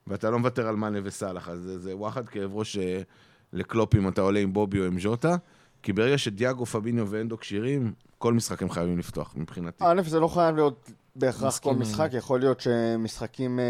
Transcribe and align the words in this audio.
ואתה 0.07 0.29
לא 0.29 0.39
מוותר 0.39 0.67
על 0.67 0.75
מאנה 0.75 0.99
וסאלח, 1.03 1.49
אז 1.49 1.59
זה, 1.59 1.79
זה 1.79 1.95
וואחד 1.95 2.29
כאב 2.29 2.55
ראש 2.55 2.77
אה, 2.77 3.01
לקלופ 3.53 3.95
אם 3.95 4.07
אתה 4.07 4.21
עולה 4.21 4.39
עם 4.39 4.53
בובי 4.53 4.79
או 4.79 4.85
עם 4.85 4.99
ז'וטה, 4.99 5.35
כי 5.83 5.93
ברגע 5.93 6.17
שדיאגו, 6.17 6.65
פביניו 6.65 7.07
ואנדו 7.09 7.37
כשירים, 7.37 7.93
כל 8.17 8.33
משחק 8.33 8.61
הם 8.61 8.69
חייבים 8.69 8.97
לפתוח, 8.97 9.33
מבחינתי. 9.37 9.83
א', 9.87 10.01
זה 10.05 10.19
לא 10.19 10.27
חייב 10.27 10.55
להיות 10.55 10.91
בהכרח 11.17 11.43
מסכים, 11.43 11.73
כל 11.73 11.79
משחק. 11.79 12.09
יכול 12.13 12.39
להיות 12.39 12.59
שמשחקים, 12.59 13.59
אה, 13.59 13.65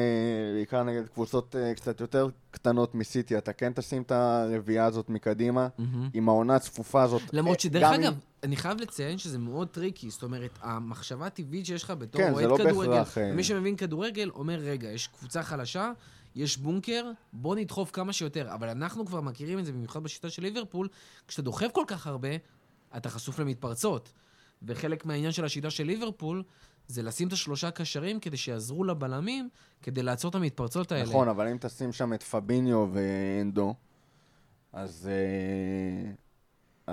בעיקר 0.53 0.83
נגד 0.83 1.07
קבוצות 1.07 1.55
אה, 1.55 1.73
קצת 1.75 2.01
יותר 2.01 2.27
קטנות 2.51 2.95
מסיטי, 2.95 3.37
אתה 3.37 3.53
כן 3.53 3.73
תשים 3.73 4.01
את 4.01 4.11
הרביעייה 4.11 4.85
הזאת 4.85 5.09
מקדימה, 5.09 5.67
עם 6.13 6.29
העונה 6.29 6.55
הצפופה 6.55 7.03
הזאת. 7.03 7.21
למרות 7.33 7.57
אה, 7.57 7.61
שדרך 7.61 7.83
גם 7.83 7.93
אגב, 7.93 8.13
אני 8.43 8.55
חייב 8.55 8.81
לציין 8.81 9.17
שזה 9.17 9.39
מאוד 9.39 9.67
tricky. 9.67 10.09
זאת 10.09 10.23
אומרת, 10.23 10.59
המחשבה 10.61 11.25
הטבעית 11.25 11.65
שיש 11.65 11.83
לך 11.83 11.93
בתור 11.97 12.21
כן, 12.21 12.33
אוהד 12.33 12.45
לא 12.45 12.57
כדורגל, 12.57 13.03
מי 13.33 13.43
שמבין 13.43 13.75
כדורגל 13.75 14.29
אומר, 14.29 14.59
רגע, 14.59 14.87
יש 14.87 15.07
קבוצה 15.07 15.43
חלשה, 15.43 15.91
יש 16.35 16.57
בונקר, 16.57 17.11
בוא 17.33 17.55
נדחוף 17.55 17.91
כמה 17.91 18.13
שיותר. 18.13 18.53
אבל 18.53 18.69
אנחנו 18.69 19.05
כבר 19.05 19.21
מכירים 19.21 19.59
את 19.59 19.65
זה, 19.65 19.71
במיוחד 19.71 20.03
בשיטה 20.03 20.29
של 20.29 20.41
ליברפול, 20.41 20.87
כשאתה 21.27 21.41
דוחף 21.41 21.67
כל 21.73 21.83
כך 21.87 22.07
הרבה, 22.07 22.29
אתה 22.97 23.09
חשוף 23.09 23.39
למתפרצות. 23.39 24.11
וחלק 24.63 25.05
מהעניין 25.05 25.31
של 25.31 25.45
השיטה 25.45 25.69
של 25.69 25.83
ליברפול, 25.83 26.43
זה 26.87 27.03
לשים 27.03 27.27
את 27.27 27.33
השלושה 27.33 27.71
קשרים 27.71 28.19
כדי 28.19 28.37
שיעזרו 28.37 28.83
לבלמים, 28.83 29.49
כדי 29.81 30.03
לעצור 30.03 30.29
את 30.29 30.35
המתפרצות 30.35 30.91
האלה. 30.91 31.03
נכון, 31.03 31.27
אבל 31.27 31.47
אם 31.47 31.57
תשים 31.59 31.93
שם 31.93 32.13
את 32.13 32.23
פביניו 32.23 32.87
ואנדו, 32.93 33.73
אז 34.73 35.09
אה, 35.11 36.11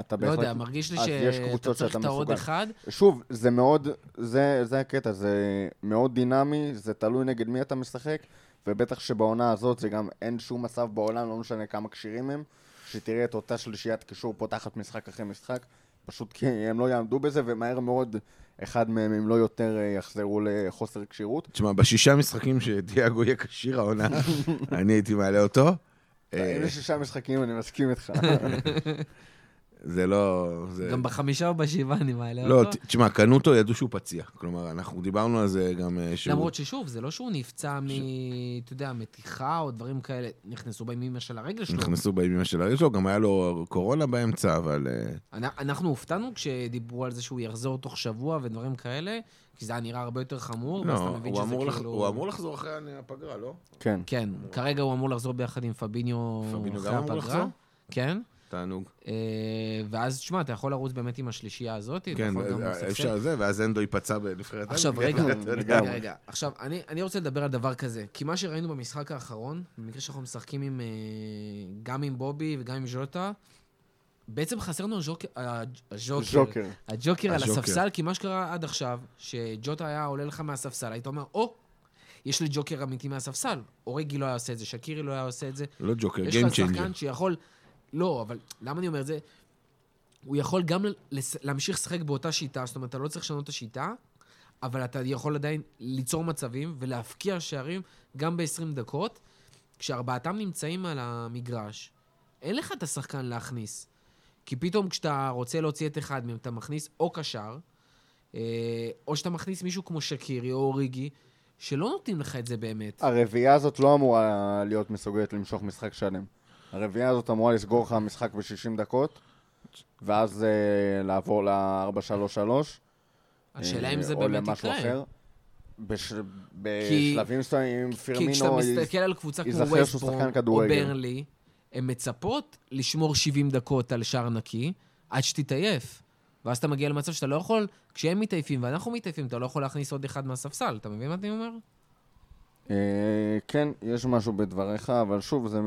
אתה 0.00 0.16
לא 0.16 0.20
בהחלט... 0.20 0.38
יודע, 0.38 0.54
מרגיש 0.54 0.92
לי 0.92 0.98
שאתה 0.98 1.74
צריך 1.74 1.96
את 1.96 2.04
העוד. 2.04 2.30
אחד. 2.30 2.66
שוב, 2.88 3.22
זה 3.28 3.50
מאוד, 3.50 3.88
זה, 4.16 4.64
זה 4.64 4.80
הקטע, 4.80 5.12
זה 5.12 5.68
מאוד 5.82 6.14
דינמי, 6.14 6.70
זה 6.74 6.94
תלוי 6.94 7.24
נגד 7.24 7.48
מי 7.48 7.60
אתה 7.60 7.74
משחק, 7.74 8.22
ובטח 8.66 9.00
שבעונה 9.00 9.52
הזאת 9.52 9.78
זה 9.78 9.88
גם 9.88 10.08
אין 10.22 10.38
שום 10.38 10.62
מצב 10.64 10.88
בעולם, 10.94 11.28
לא 11.28 11.36
משנה 11.36 11.66
כמה 11.66 11.88
כשירים 11.88 12.30
הם, 12.30 12.44
שתראה 12.86 13.24
את 13.24 13.34
אותה 13.34 13.58
שלישיית 13.58 14.04
קישור 14.04 14.34
פותחת 14.36 14.76
משחק 14.76 15.08
אחרי 15.08 15.24
משחק, 15.24 15.66
פשוט 16.06 16.32
כי 16.32 16.46
הם 16.46 16.78
לא 16.78 16.88
יעמדו 16.88 17.18
בזה, 17.18 17.42
ומהר 17.46 17.80
מאוד 17.80 18.16
אחד 18.62 18.90
מהם, 18.90 19.12
אם 19.12 19.28
לא 19.28 19.34
יותר, 19.34 19.76
אה, 19.78 19.94
יחזרו 19.98 20.40
לחוסר 20.40 21.04
כשירות. 21.10 21.48
תשמע, 21.52 21.72
בשישה 21.72 22.16
משחקים 22.16 22.60
שדיאגו 22.60 23.24
יהיה 23.24 23.36
כשיר 23.36 23.80
העונה, 23.80 24.08
אני 24.72 24.92
הייתי 24.92 25.14
מעלה 25.14 25.40
אותו. 25.42 25.72
אה, 26.34 26.56
אם 26.56 26.62
יש 26.62 26.74
שישה 26.74 26.98
משחקים, 26.98 27.42
אני 27.42 27.52
מסכים 27.58 27.90
איתך. 27.90 28.12
זה 29.86 30.06
לא... 30.06 30.48
זה... 30.70 30.88
גם 30.92 31.02
בחמישה 31.02 31.48
או 31.48 31.54
בשבעה 31.54 31.98
אני 31.98 32.12
מעלה 32.12 32.48
לא, 32.48 32.54
אותו. 32.58 32.70
ת- 32.70 32.86
תשמע, 32.86 33.08
קנוטו 33.08 33.54
ידעו 33.54 33.74
שהוא 33.74 33.88
פציע. 33.92 34.24
כלומר, 34.24 34.70
אנחנו 34.70 35.02
דיברנו 35.02 35.38
על 35.38 35.46
זה 35.46 35.72
גם 35.78 35.98
אה, 35.98 36.16
שהוא... 36.16 36.32
למרות 36.32 36.54
ששוב, 36.54 36.86
זה 36.88 37.00
לא 37.00 37.10
שהוא 37.10 37.30
נפצע 37.32 37.80
מ... 37.80 37.86
אתה 38.64 38.72
יודע, 38.72 38.92
מתיחה 38.92 39.58
או 39.58 39.70
דברים 39.70 40.00
כאלה. 40.00 40.28
נכנסו 40.44 40.84
בימימה 40.84 41.20
של 41.20 41.38
הרגל 41.38 41.64
שלו. 41.64 41.76
נכנסו 41.78 42.12
בימים 42.12 42.44
של 42.44 42.62
הרגל 42.62 42.76
שלו, 42.76 42.90
גם 42.90 43.06
היה 43.06 43.18
לו 43.18 43.64
קורונה 43.68 44.06
באמצע, 44.06 44.56
אבל... 44.56 44.86
אה, 44.90 45.12
אנ- 45.38 45.44
אנחנו 45.58 45.88
הופתענו 45.88 46.30
כשדיברו 46.34 47.04
על 47.04 47.10
זה 47.12 47.22
שהוא 47.22 47.40
יחזור 47.40 47.78
תוך 47.78 47.96
שבוע 47.98 48.38
ודברים 48.42 48.74
כאלה, 48.76 49.18
כי 49.58 49.64
זה 49.64 49.72
היה 49.72 49.80
נראה 49.80 50.00
הרבה 50.00 50.20
יותר 50.20 50.38
חמור, 50.38 50.84
ואז 50.86 51.00
לא, 51.00 51.08
אתה 51.10 51.18
מבין 51.18 51.32
הוא 51.34 51.46
שזה 51.46 51.56
לח- 51.64 51.74
כאילו... 51.74 51.90
הוא 51.90 52.08
אמור 52.08 52.26
לחזור 52.28 52.54
אחרי 52.54 52.70
הפגרה, 52.98 53.36
לא? 53.36 53.54
כן. 53.80 54.00
כן, 54.06 54.28
כרגע 54.52 54.82
הוא 54.82 54.92
אמור 54.92 55.10
לחזור 55.10 55.32
ביחד 55.32 55.64
עם 55.64 55.72
פביניו 55.72 56.42
פביניו 56.52 56.80
אחרי 56.80 56.90
גם 56.92 56.96
אמור 56.98 57.12
הפגרה. 57.12 57.18
לחזור? 57.18 57.48
כן. 57.90 58.20
תענוג. 58.54 58.84
אה, 59.08 59.12
ואז, 59.90 60.18
תשמע, 60.18 60.40
אתה 60.40 60.52
יכול 60.52 60.70
לרוץ 60.70 60.92
באמת 60.92 61.18
עם 61.18 61.28
השלישייה 61.28 61.74
הזאת, 61.74 62.04
כן, 62.04 62.34
גם 62.34 62.62
אה. 62.62 62.88
אפשר 62.88 63.18
זה, 63.18 63.34
ואז 63.38 63.60
אנדו 63.60 63.80
ייפצע 63.80 64.18
בנבחרת 64.18 64.70
עכשיו, 64.70 64.94
רגע. 64.96 65.22
רגע, 65.46 65.80
רגע. 65.80 66.14
עכשיו, 66.26 66.52
אני, 66.60 67.02
רוצה 67.02 67.20
לדבר 67.20 67.42
על 67.42 67.50
דבר 67.50 67.74
כזה. 67.74 68.04
כי 68.12 68.24
מה 68.24 68.36
שראינו 68.36 68.68
במשחק 68.68 69.12
האחרון, 69.12 69.62
במקרה 69.78 70.00
שאנחנו 70.00 70.22
משחקים 70.22 70.62
עם, 70.62 70.80
אה, 70.80 70.86
גם 71.82 72.02
עם 72.02 72.18
בובי 72.18 72.56
וגם 72.60 72.76
עם 72.76 72.86
ז'וטה, 72.86 73.32
בעצם 74.28 74.60
חסר 74.60 74.84
לנו 74.84 74.96
הז'וקר, 74.96 75.28
ז'וקר. 75.94 76.62
הג'וקר 76.88 77.34
על. 77.34 77.42
הספסל, 77.42 77.90
כי 77.92 78.02
מה 78.02 78.14
שקרה 78.14 78.52
עד 78.52 78.64
עכשיו, 78.64 79.00
שג'וטה 79.18 79.86
היה 79.86 80.04
עולה 80.04 80.24
לך 80.24 80.40
מהספסל, 80.40 80.92
היית 80.92 81.06
אומר, 81.06 81.24
או, 81.34 81.54
יש 82.24 82.40
לי 82.40 82.48
ג'וקר 82.50 82.82
אמיתי 82.82 83.08
מהספסל. 83.08 83.58
אורגי 83.86 84.18
לא 84.18 84.24
היה 84.24 84.34
עושה 84.34 84.52
את 84.52 84.58
זה, 84.58 84.66
שקירי 84.66 85.02
לא 85.02 85.12
היה 85.12 85.22
עושה 85.22 85.48
את 85.48 85.56
זה. 85.56 85.64
לא 85.80 85.94
ג'וקר, 85.98 86.24
יש 86.24 86.36
Game 86.36 86.46
לך 86.46 86.52
Changer. 86.52 86.56
שחקן 86.56 86.94
שיכול... 86.94 87.36
לא, 87.94 88.22
אבל 88.22 88.38
למה 88.62 88.78
אני 88.78 88.88
אומר 88.88 89.00
את 89.00 89.06
זה? 89.06 89.18
הוא 90.24 90.36
יכול 90.36 90.62
גם 90.62 90.84
להמשיך 91.42 91.76
לשחק 91.76 92.00
באותה 92.00 92.32
שיטה, 92.32 92.66
זאת 92.66 92.76
אומרת, 92.76 92.90
אתה 92.90 92.98
לא 92.98 93.08
צריך 93.08 93.24
לשנות 93.24 93.44
את 93.44 93.48
השיטה, 93.48 93.92
אבל 94.62 94.84
אתה 94.84 95.00
יכול 95.04 95.34
עדיין 95.34 95.62
ליצור 95.80 96.24
מצבים 96.24 96.76
ולהפקיע 96.78 97.40
שערים 97.40 97.82
גם 98.16 98.36
ב-20 98.36 98.74
דקות, 98.74 99.18
כשארבעתם 99.78 100.36
נמצאים 100.36 100.86
על 100.86 100.98
המגרש. 101.00 101.92
אין 102.42 102.56
לך 102.56 102.72
את 102.72 102.82
השחקן 102.82 103.24
להכניס. 103.24 103.86
כי 104.46 104.56
פתאום 104.56 104.88
כשאתה 104.88 105.28
רוצה 105.28 105.60
להוציא 105.60 105.86
את 105.86 105.98
אחד 105.98 106.26
מהם, 106.26 106.36
אתה 106.36 106.50
מכניס 106.50 106.88
או 107.00 107.10
קשר, 107.10 107.58
אה, 108.34 108.90
או 109.08 109.16
שאתה 109.16 109.30
מכניס 109.30 109.62
מישהו 109.62 109.84
כמו 109.84 110.00
שקירי 110.00 110.52
או 110.52 110.58
אוריגי, 110.58 111.10
שלא 111.58 111.88
נותנים 111.90 112.20
לך 112.20 112.36
את 112.36 112.46
זה 112.46 112.56
באמת. 112.56 113.02
הרביעייה 113.02 113.54
הזאת 113.54 113.80
לא 113.80 113.94
אמורה 113.94 114.62
להיות 114.66 114.90
מסוגלת 114.90 115.32
למשוך 115.32 115.62
משחק 115.62 115.94
שלם. 115.94 116.24
הרביעייה 116.74 117.10
הזאת 117.10 117.30
אמורה 117.30 117.54
לסגור 117.54 117.82
לך 117.82 117.92
משחק 117.92 118.34
ב-60 118.34 118.76
דקות, 118.76 119.18
ואז 120.02 120.44
אה, 120.44 121.02
לעבור 121.02 121.44
ל-4-3-3. 121.44 122.38
השאלה 123.54 123.88
אם 123.88 124.02
זה 124.02 124.14
או 124.14 124.18
באמת 124.18 124.48
למשהו 124.48 124.68
יקרה. 124.68 124.80
אחר. 124.80 125.02
בש... 125.78 126.12
כי- 126.12 126.16
בשלבים 126.62 127.38
מסוימים 127.38 127.92
כי 127.92 127.96
כשאתה 127.96 128.12
פירמינו 128.18 128.56
מסתכל 128.56 128.98
על 128.98 129.14
קבוצה 129.14 129.44
כמו 129.44 129.86
שחקן 129.86 130.30
או. 130.32 130.68
ברנלי, 130.68 131.24
הן 131.72 131.90
מצפות 131.90 132.56
לשמור 132.72 133.14
70 133.14 133.50
דקות 133.50 133.92
על 133.92 134.02
שער 134.02 134.28
נקי, 134.28 134.72
עד 135.10 135.22
שתתעייף. 135.22 136.02
ואז 136.44 136.58
אתה 136.58 136.68
מגיע 136.68 136.88
למצב 136.88 137.12
שאתה 137.12 137.26
לא 137.26 137.36
יכול, 137.36 137.66
כשהם 137.94 138.20
מתעייפים 138.20 138.62
ואנחנו 138.62 138.90
מתעייפים, 138.90 139.26
אתה 139.26 139.38
לא 139.38 139.46
יכול 139.46 139.62
להכניס 139.62 139.92
עוד 139.92 140.04
אחד 140.04 140.26
מהספסל. 140.26 140.76
אתה 140.80 140.88
מבין 140.88 141.08
מה 141.08 141.14
אני 141.14 141.30
אומר? 141.30 141.50
אה, 142.70 143.38
כן, 143.48 143.68
יש 143.82 144.06
משהו 144.06 144.32
בדבריך, 144.32 144.90
אבל 144.90 145.20
שוב, 145.20 145.48
זה... 145.48 145.60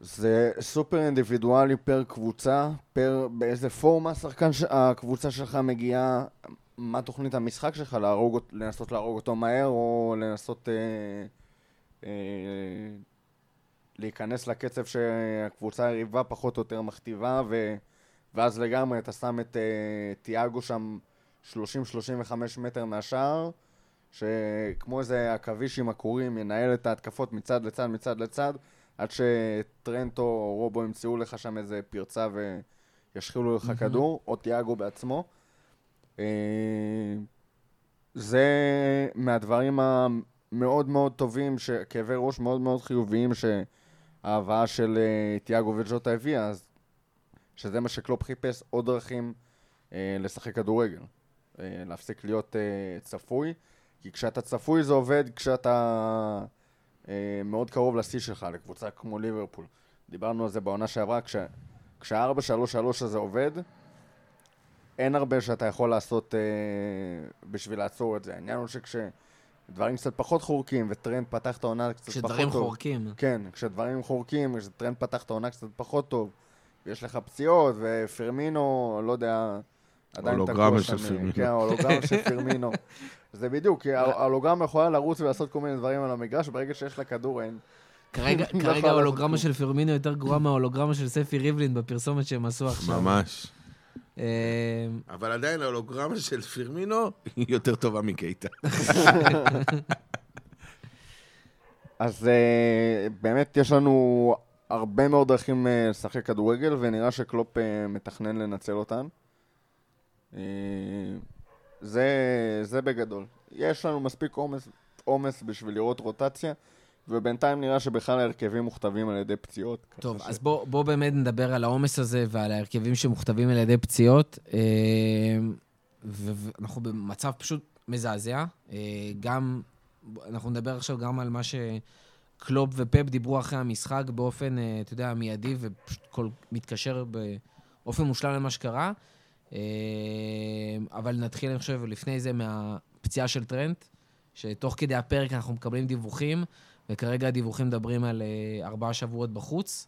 זה 0.00 0.52
סופר 0.60 0.98
אינדיבידואלי 0.98 1.76
פר 1.76 2.04
קבוצה, 2.04 2.70
פר 2.92 3.28
באיזה 3.38 3.70
פורמה 3.70 4.10
השחקן, 4.10 4.52
ש... 4.52 4.64
הקבוצה 4.68 5.30
שלך 5.30 5.54
מגיעה, 5.54 6.24
מה 6.76 7.02
תוכנית 7.02 7.34
המשחק 7.34 7.74
שלך, 7.74 7.94
להרוג, 7.94 8.40
לנסות 8.52 8.92
להרוג 8.92 9.16
אותו 9.16 9.34
מהר, 9.34 9.66
או 9.66 10.16
לנסות 10.20 10.68
אה, 10.68 11.26
אה, 12.04 12.10
להיכנס 13.98 14.46
לקצב 14.46 14.84
שהקבוצה 14.84 15.86
היריבה 15.86 16.24
פחות 16.24 16.56
או 16.56 16.60
יותר 16.60 16.82
מכתיבה, 16.82 17.42
ו... 17.48 17.76
ואז 18.34 18.60
לגמרי 18.60 18.98
אתה 18.98 19.12
שם 19.12 19.40
את 19.40 19.56
אה, 19.56 20.12
תיאגו 20.22 20.62
שם 20.62 20.98
30-35 21.52 21.56
מטר 22.58 22.84
מהשער, 22.84 23.50
שכמו 24.10 25.00
איזה 25.00 25.34
עכביש 25.34 25.78
עם 25.78 25.88
הכורים 25.88 26.38
ינהל 26.38 26.74
את 26.74 26.86
ההתקפות 26.86 27.32
מצד 27.32 27.64
לצד, 27.64 27.86
מצד 27.86 28.20
לצד, 28.20 28.54
עד 29.00 29.10
שטרנטו 29.10 30.22
או 30.22 30.54
רובו 30.54 30.84
ימצאו 30.84 31.16
לך 31.16 31.38
שם 31.38 31.58
איזה 31.58 31.80
פרצה 31.90 32.28
וישחילו 33.14 33.56
לך 33.56 33.72
כדור, 33.78 34.20
או 34.28 34.36
תיאגו 34.36 34.76
בעצמו. 34.76 35.24
אה, 36.18 36.24
זה 38.14 38.48
מהדברים 39.14 39.80
המאוד 39.80 40.88
מאוד 40.88 41.12
טובים, 41.12 41.56
כאבי 41.90 42.14
ראש 42.16 42.40
מאוד 42.40 42.60
מאוד 42.60 42.82
חיוביים 42.82 43.30
שההבאה 43.34 44.66
של 44.66 44.98
אה, 44.98 45.38
תיאגו 45.38 45.74
וג'וטה 45.76 46.10
הביאה, 46.10 46.48
אז 46.48 46.66
שזה 47.56 47.80
מה 47.80 47.88
שקלופ 47.88 48.22
חיפש, 48.22 48.62
עוד 48.70 48.86
דרכים 48.86 49.34
אה, 49.92 50.16
לשחק 50.20 50.54
כדורגל. 50.54 51.02
אה, 51.60 51.82
להפסיק 51.86 52.24
להיות 52.24 52.56
אה, 52.56 53.00
צפוי, 53.00 53.54
כי 54.00 54.12
כשאתה 54.12 54.40
צפוי 54.40 54.82
זה 54.82 54.92
עובד 54.92 55.24
כשאתה 55.36 56.44
מאוד 57.44 57.70
קרוב 57.70 57.96
לשיא 57.96 58.20
שלך, 58.20 58.46
לקבוצה 58.52 58.90
כמו 58.90 59.18
ליברפול. 59.18 59.64
דיברנו 60.10 60.44
על 60.44 60.50
זה 60.50 60.60
בעונה 60.60 60.86
שעברה, 60.86 61.20
כש, 61.20 61.36
כשה-4-3-3 62.00 63.04
הזה 63.04 63.18
עובד, 63.18 63.50
אין 64.98 65.14
הרבה 65.14 65.40
שאתה 65.40 65.66
יכול 65.66 65.90
לעשות 65.90 66.34
אה, 66.34 66.40
בשביל 67.50 67.78
לעצור 67.78 68.16
את 68.16 68.24
זה. 68.24 68.34
העניין 68.34 68.58
הוא 68.58 68.66
שכשדברים 68.66 69.96
קצת 69.96 70.14
פחות 70.16 70.42
חורקים, 70.42 70.86
וטרנד 70.90 71.26
פתח 71.30 71.56
את 71.56 71.64
העונה 71.64 71.92
קצת 71.92 72.06
פחות 72.06 72.22
טוב... 72.22 72.30
כשדברים 72.30 72.50
חורקים. 72.50 73.12
כן, 73.16 73.42
כשדברים 73.52 74.02
חורקים, 74.02 74.58
כשטרנד 74.58 74.96
פתח 74.96 75.22
את 75.22 75.30
העונה 75.30 75.50
קצת 75.50 75.66
פחות 75.76 76.08
טוב, 76.08 76.30
ויש 76.86 77.04
לך 77.04 77.16
פציעות, 77.16 77.74
ופרמינו, 77.78 79.00
לא 79.04 79.12
יודע, 79.12 79.60
הולוגרמה 80.16 80.68
תקוע 80.68 80.82
של 80.82 80.98
שם, 80.98 81.08
פרמינו. 81.08 81.32
כן, 81.34 81.44
ההולוגרמה 81.44 82.06
של 82.06 82.22
פרמינו. 82.30 82.70
זה 83.32 83.48
בדיוק, 83.48 83.82
כי 83.82 83.94
ההולוגרמה 83.94 84.64
יכולה 84.64 84.90
לרוץ 84.90 85.20
ולעשות 85.20 85.50
כל 85.50 85.60
מיני 85.60 85.76
דברים 85.76 86.02
על 86.02 86.10
המגרש, 86.10 86.48
ברגע 86.48 86.74
שיש 86.74 86.98
לה 86.98 87.04
כדור 87.04 87.42
אין. 87.42 87.58
כרגע 88.12 88.44
לא 88.54 88.60
כרגע 88.60 88.88
ההולוגרמה 88.88 89.38
של 89.38 89.52
פרמינו 89.52 89.92
יותר 89.92 90.14
גרועה 90.14 90.38
מההולוגרמה 90.38 90.94
של 90.94 91.08
ספי 91.08 91.38
ריבלין 91.38 91.74
בפרסומת 91.74 92.26
שהם 92.26 92.46
עשו 92.46 92.68
עכשיו. 92.68 93.00
ממש. 93.00 93.46
אה, 94.18 94.24
אבל 95.10 95.32
עדיין 95.32 95.62
ההולוגרמה 95.62 96.16
של 96.16 96.40
פירמינו 96.40 97.10
היא 97.36 97.46
יותר 97.48 97.74
טובה 97.74 98.02
מקייטה. 98.02 98.48
אז 101.98 102.28
אה, 102.28 103.06
באמת 103.20 103.56
יש 103.56 103.72
לנו 103.72 104.34
הרבה 104.70 105.08
מאוד 105.08 105.28
דרכים 105.28 105.66
אה, 105.66 105.88
לשחק 105.90 106.26
כדורגל, 106.26 106.76
ונראה 106.80 107.10
שקלופ 107.10 107.58
אה, 107.58 107.88
מתכנן 107.88 108.36
לנצל 108.36 108.72
אותן. 108.72 109.06
אה, 110.36 110.40
זה, 111.80 112.04
זה 112.62 112.82
בגדול. 112.82 113.26
יש 113.52 113.84
לנו 113.84 114.00
מספיק 114.00 114.32
עומס, 114.34 114.68
עומס 115.04 115.42
בשביל 115.42 115.74
לראות 115.74 116.00
רוטציה, 116.00 116.52
ובינתיים 117.08 117.60
נראה 117.60 117.80
שבכלל 117.80 118.18
ההרכבים 118.20 118.64
מוכתבים 118.64 119.08
על 119.08 119.16
ידי 119.16 119.36
פציעות. 119.36 119.86
טוב, 120.00 120.18
ש- 120.18 120.22
אז 120.26 120.38
בוא, 120.38 120.64
בוא 120.66 120.82
באמת 120.82 121.12
נדבר 121.12 121.54
על 121.54 121.64
העומס 121.64 121.98
הזה 121.98 122.24
ועל 122.28 122.52
ההרכבים 122.52 122.94
שמוכתבים 122.94 123.48
על 123.48 123.56
ידי 123.56 123.76
פציעות. 123.76 124.38
אה, 124.52 125.38
ואנחנו 126.04 126.80
במצב 126.80 127.30
פשוט 127.38 127.62
מזעזע. 127.88 128.44
אה, 128.72 128.76
גם, 129.20 129.62
אנחנו 130.28 130.50
נדבר 130.50 130.76
עכשיו 130.76 130.98
גם 130.98 131.20
על 131.20 131.28
מה 131.30 131.40
שקלופ 131.42 132.70
ופפ 132.76 133.02
דיברו 133.10 133.38
אחרי 133.38 133.58
המשחק 133.58 134.04
באופן, 134.14 134.56
אתה 134.80 134.92
יודע, 134.92 135.14
מיידי, 135.14 135.54
ופשוט 135.60 136.06
כל, 136.10 136.28
מתקשר 136.52 137.04
באופן 137.84 138.02
מושלם 138.02 138.32
למה 138.34 138.50
שקרה. 138.50 138.92
אה, 139.52 139.58
אבל 140.92 141.16
נתחיל, 141.16 141.50
אני 141.50 141.58
חושב, 141.58 141.80
לפני 141.86 142.20
זה 142.20 142.32
מהפציעה 142.32 143.28
של 143.28 143.44
טרנט, 143.44 143.84
שתוך 144.34 144.74
כדי 144.78 144.94
הפרק 144.94 145.32
אנחנו 145.32 145.54
מקבלים 145.54 145.86
דיווחים, 145.86 146.44
וכרגע 146.90 147.28
הדיווחים 147.28 147.66
מדברים 147.66 148.04
על 148.04 148.22
אה, 148.22 148.66
ארבעה 148.66 148.92
שבועות 148.92 149.32
בחוץ. 149.32 149.86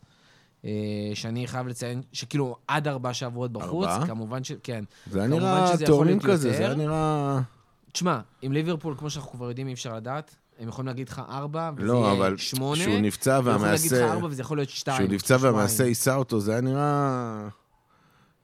אה, 0.64 0.70
שאני 1.14 1.46
חייב 1.46 1.66
לציין 1.66 2.02
שכאילו 2.12 2.56
עד 2.68 2.88
ארבעה 2.88 3.14
שבועות 3.14 3.52
בחוץ, 3.52 3.86
ארבעה? 3.88 4.06
כמובן 4.06 4.44
ש... 4.44 4.52
כן. 4.62 4.84
זה 5.10 5.18
היה 5.18 5.28
נראה 5.28 5.74
להיות 6.04 6.22
כזה, 6.22 6.52
זה. 6.52 6.58
היה 6.58 6.74
נראה... 6.74 7.40
תשמע, 7.92 8.20
עם 8.42 8.52
ליברפול, 8.52 8.94
כמו 8.98 9.10
שאנחנו 9.10 9.32
כבר 9.32 9.48
יודעים, 9.48 9.68
אי 9.68 9.72
אפשר 9.72 9.96
לדעת. 9.96 10.36
הם 10.58 10.68
יכולים 10.68 10.86
להגיד 10.86 11.08
לך 11.08 11.22
ארבע, 11.28 11.70
וזה 11.76 11.86
לא, 11.86 11.94
יהיה 11.94 12.12
אבל 12.12 12.36
שמונה. 12.36 12.80
כשהוא 12.80 13.00
נפצע 13.00 13.36
הם 13.36 13.40
יכולים 13.40 13.62
להגיד 13.62 13.92
לך 13.92 13.92
והמעשה... 13.92 14.14
ארבע, 14.14 14.26
וזה 14.26 14.42
יכול 14.42 14.58
להיות 14.58 14.68
שתיים. 14.68 14.96
כשהוא 14.96 15.14
נפצע. 15.14 15.36
והמעשה 15.40 15.84
יישא 15.84 16.14
אותו, 16.14 16.40
זה 16.40 16.52
היה 16.52 16.60
נראה... 16.60 17.48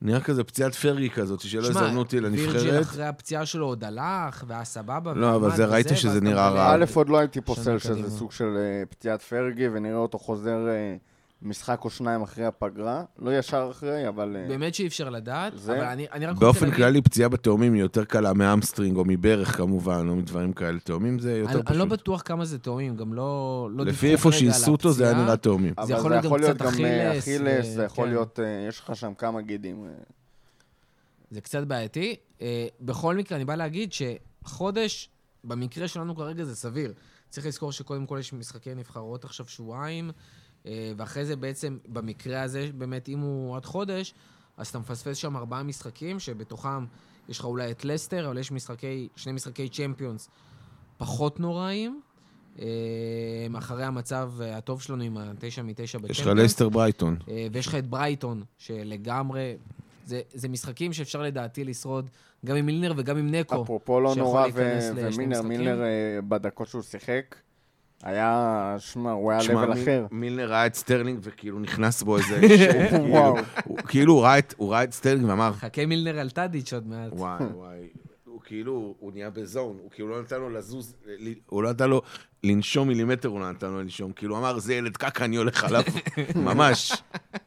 נראה 0.03 0.21
כזה 0.21 0.45
פציעת 0.45 0.75
פרגי 0.75 1.11
כזאת, 1.11 1.41
שלא 1.41 1.63
שמע, 1.63 1.71
יזמנו 1.71 1.99
אותי 1.99 2.19
וירג'יל 2.19 2.47
לנבחרת. 2.47 2.83
אחרי 2.83 3.07
הפציעה 3.07 3.47
שלו 3.47 3.67
עוד 3.67 3.85
הלך, 3.85 4.45
והיה 4.47 4.65
סבבה. 4.65 5.13
לא, 5.15 5.37
אבל 5.37 5.57
זה 5.57 5.65
ראית 5.65 5.87
וזה, 5.87 5.97
שזה 5.97 6.21
נראה 6.21 6.49
רע. 6.49 6.75
א', 6.75 6.85
עוד 6.95 7.09
לא 7.09 7.19
הייתי 7.19 7.41
פוסל 7.41 7.79
שזה. 7.79 8.11
סוג 8.11 8.33
של 8.33 8.57
אה, 8.57 8.87
פציעת 8.91 9.23
פרגי, 9.23 9.69
ונראה 9.69 9.97
אותו 9.97 10.19
חוזר 10.19 10.69
אה, 10.69 10.97
משחק 11.43 11.81
או 11.85 11.91
שניים 11.91 12.23
אחרי 12.23 12.45
הפגרה. 12.45 13.05
לא 13.19 13.39
ישר 13.39 13.69
אחרי, 13.71 14.09
אבל... 14.09 14.37
אה, 14.37 14.49
באמת 14.49 14.75
שאי 14.75 14.87
אפשר 14.87 15.11
לדעת, 15.11 15.53
זה- 15.59 15.73
אבל 15.73 15.85
אני 15.85 16.07
אני 16.13 16.27
רק 16.27 16.33
רוצה 16.35 16.45
באופן 16.47 16.61
להגיד... 16.67 16.77
כללי, 16.77 17.03
פציעה 17.03 17.29
בתאומים 17.29 17.75
היא 17.75 17.81
יותר 17.83 18.05
קלה 18.05 18.33
מ 18.33 18.39
hamstring 18.39 18.97
או 18.97 19.05
מברך 19.05 19.57
כמובן, 19.57 20.09
או 20.09 20.17
מדברים 20.17 20.53
כאלה. 20.53 20.79
תאומים 20.81 21.19
זה 21.19 21.39
יותר 21.39 21.53
אני 21.53 21.61
אני 21.69 21.79
לא 21.79 21.85
פשוט. 21.85 22.01
בטוח 22.01 22.23
כמה 22.25 22.45
זה 22.45 22.59
תאומים, 22.59 22.97
גם 22.97 23.15
לא... 23.15 23.69
לא 23.73 23.85
לפי 23.85 24.13
איפה 24.13 24.33
שעיסו 24.33 24.73
אותו, 24.73 24.93
זה 24.93 25.05
היה. 25.09 25.23
נראה 25.23 25.37
תאומים. 25.37 25.75
זה 25.87 25.93
יכול 25.93 26.11
להיות 26.11 26.25
גם 26.25 26.39
קצת 26.39 26.63
אה, 26.63 26.69
אכילס, 26.69 27.19
אכילס, 27.29 27.67
ו- 27.67 27.71
זה 27.75 27.85
יכול 27.85 28.05
כן. 28.05 28.11
להיות, 28.11 28.41
אה, 28.41 28.67
יש 28.69 28.81
לך 28.81 28.97
שם 28.97 29.15
כמה 29.15 29.43
גידים. 29.43 29.87
זה 31.31 31.41
קצת 31.41 31.65
בעייתי. 31.65 32.17
בכל 32.81 33.17
מקרה, 33.17 33.37
אני 33.37 33.45
בא 33.45 33.55
להגיד 33.55 33.91
שחודש, 33.93 35.11
במקרה 35.45 35.89
שלנו 35.89 36.17
כרגע 36.17 36.45
זה 36.45 36.57
סביר. 36.57 36.93
צריך 37.31 37.47
לזכור 37.47 37.73
שקודם 37.73 38.07
כל 38.07 38.17
יש 38.21 38.33
משחקי 38.33 38.75
נבחרות 38.75 39.25
עכשיו 39.25 39.47
שבועיים, 39.49 40.11
ואחרי 40.67 41.25
זה 41.25 41.37
בעצם, 41.37 41.79
במקרה 41.89 42.43
הזה, 42.43 42.71
באמת, 42.79 43.09
אם 43.09 43.19
הוא 43.19 43.57
עד 43.57 43.65
חודש, 43.65 44.15
אז 44.57 44.69
אתה 44.69 44.79
מפספס 44.79 45.17
שם 45.17 45.37
ארבעה 45.37 45.63
משחקים, 45.63 46.19
שבתוכם 46.19 46.85
יש 47.29 47.39
לך 47.39 47.45
אולי 47.45 47.71
את 47.71 47.85
לסטר, 47.85 48.27
אבל 48.27 48.39
יש 48.39 48.53
משחקי, 48.53 49.09
שני 49.17 49.33
משחקי 49.33 49.69
צ'מפיונס 49.69 50.29
פחות 50.97 51.41
נוראים. 51.41 52.01
אה, 52.59 52.67
אחרי 53.59 53.85
המצב 53.85 54.33
אה, 54.41 54.57
הטוב 54.57 54.83
שלנו 54.83 55.03
עם 55.03 55.17
התשע 55.17 55.63
מתשע 55.63 55.99
בצ'מפיונס. 55.99 56.19
יש 56.19 56.27
לך 56.27 56.33
לסטר 56.37 56.69
ברייטון. 56.69 57.17
אה, 57.29 57.47
ויש 57.53 57.67
לך 57.67 57.75
את 57.75 57.87
ברייטון, 57.87 58.43
שלגמרי... 58.59 59.57
זה, 60.07 60.21
זה 60.35 60.49
משחקים 60.49 60.93
שאפשר 60.93 61.23
לדעתי 61.23 61.65
לשרוד 61.65 62.11
גם 62.47 62.57
עם 62.57 62.67
מילנר 62.67 62.93
וגם 62.97 63.17
עם 63.17 63.35
נקו. 63.35 63.63
אפרופו 63.63 64.01
לא 64.01 64.15
נורא 64.17 64.47
ו- 64.55 64.91
ומילנר. 64.95 65.43
מילנר 65.43 65.83
אה, 65.83 66.19
בדקות 66.29 66.69
שהוא 66.69 66.83
שיחק, 66.83 67.37
היה, 68.03 68.77
שמע, 68.79 69.11
הוא 69.11 69.31
היה 69.31 69.41
תשמע, 69.41 69.63
level 69.67 69.73
אחר. 69.83 70.07
מילנר 70.11 70.51
ראה 70.51 70.67
את 70.67 70.75
סטרלינג 70.75 71.19
וכאילו 71.23 71.59
נכנס 71.61 72.03
בו 72.03 72.17
איזה... 72.19 72.41
ש- 72.59 72.63
כאילו-. 72.91 73.35
הוא- 73.65 73.79
כאילו 73.79 74.13
הוא 74.15 74.23
ראה 74.23 74.39
את- 74.39 74.55
הוא 74.57 74.71
ראה 74.73 74.85
את 74.85 74.93
סטרלינג 74.93 75.29
ואמר, 75.29 75.53
חכה 75.53 75.87
מילנר 75.87 76.19
על 76.19 76.31
טאדיץ' 76.31 76.73
עוד 76.73 76.87
מעט. 76.87 77.13
וואי, 77.13 77.45
וואי. 77.57 77.89
הוא 78.25 78.41
כאילו, 78.45 78.95
הוא 78.99 79.13
נהיה 79.13 79.31
ב 79.31 79.38
zone, 79.38 79.77
הוא 79.83 79.91
כאילו 79.91 80.09
לא 80.09 80.21
נתן 80.23 80.41
לו 80.41 80.51
לזוז, 80.51 80.95
הוא 81.47 81.63
לא 81.63 81.71
נתן 81.71 81.91
לו 81.91 82.03
לנשום 82.45 82.89
מילימטר, 82.89 83.29
הוא 83.29 83.41
לא 83.41 83.51
נתן 83.51 83.67
לו 83.71 83.81
לנשום. 83.81 84.13
כאילו, 84.13 84.39
אמר, 84.39 84.59
זה 84.59 84.75
ילד 84.75 84.97
קקה, 84.97 85.25
אני 85.25 85.37
הולך 85.37 85.65
עליו. 85.65 85.83
ממש. 86.37 86.93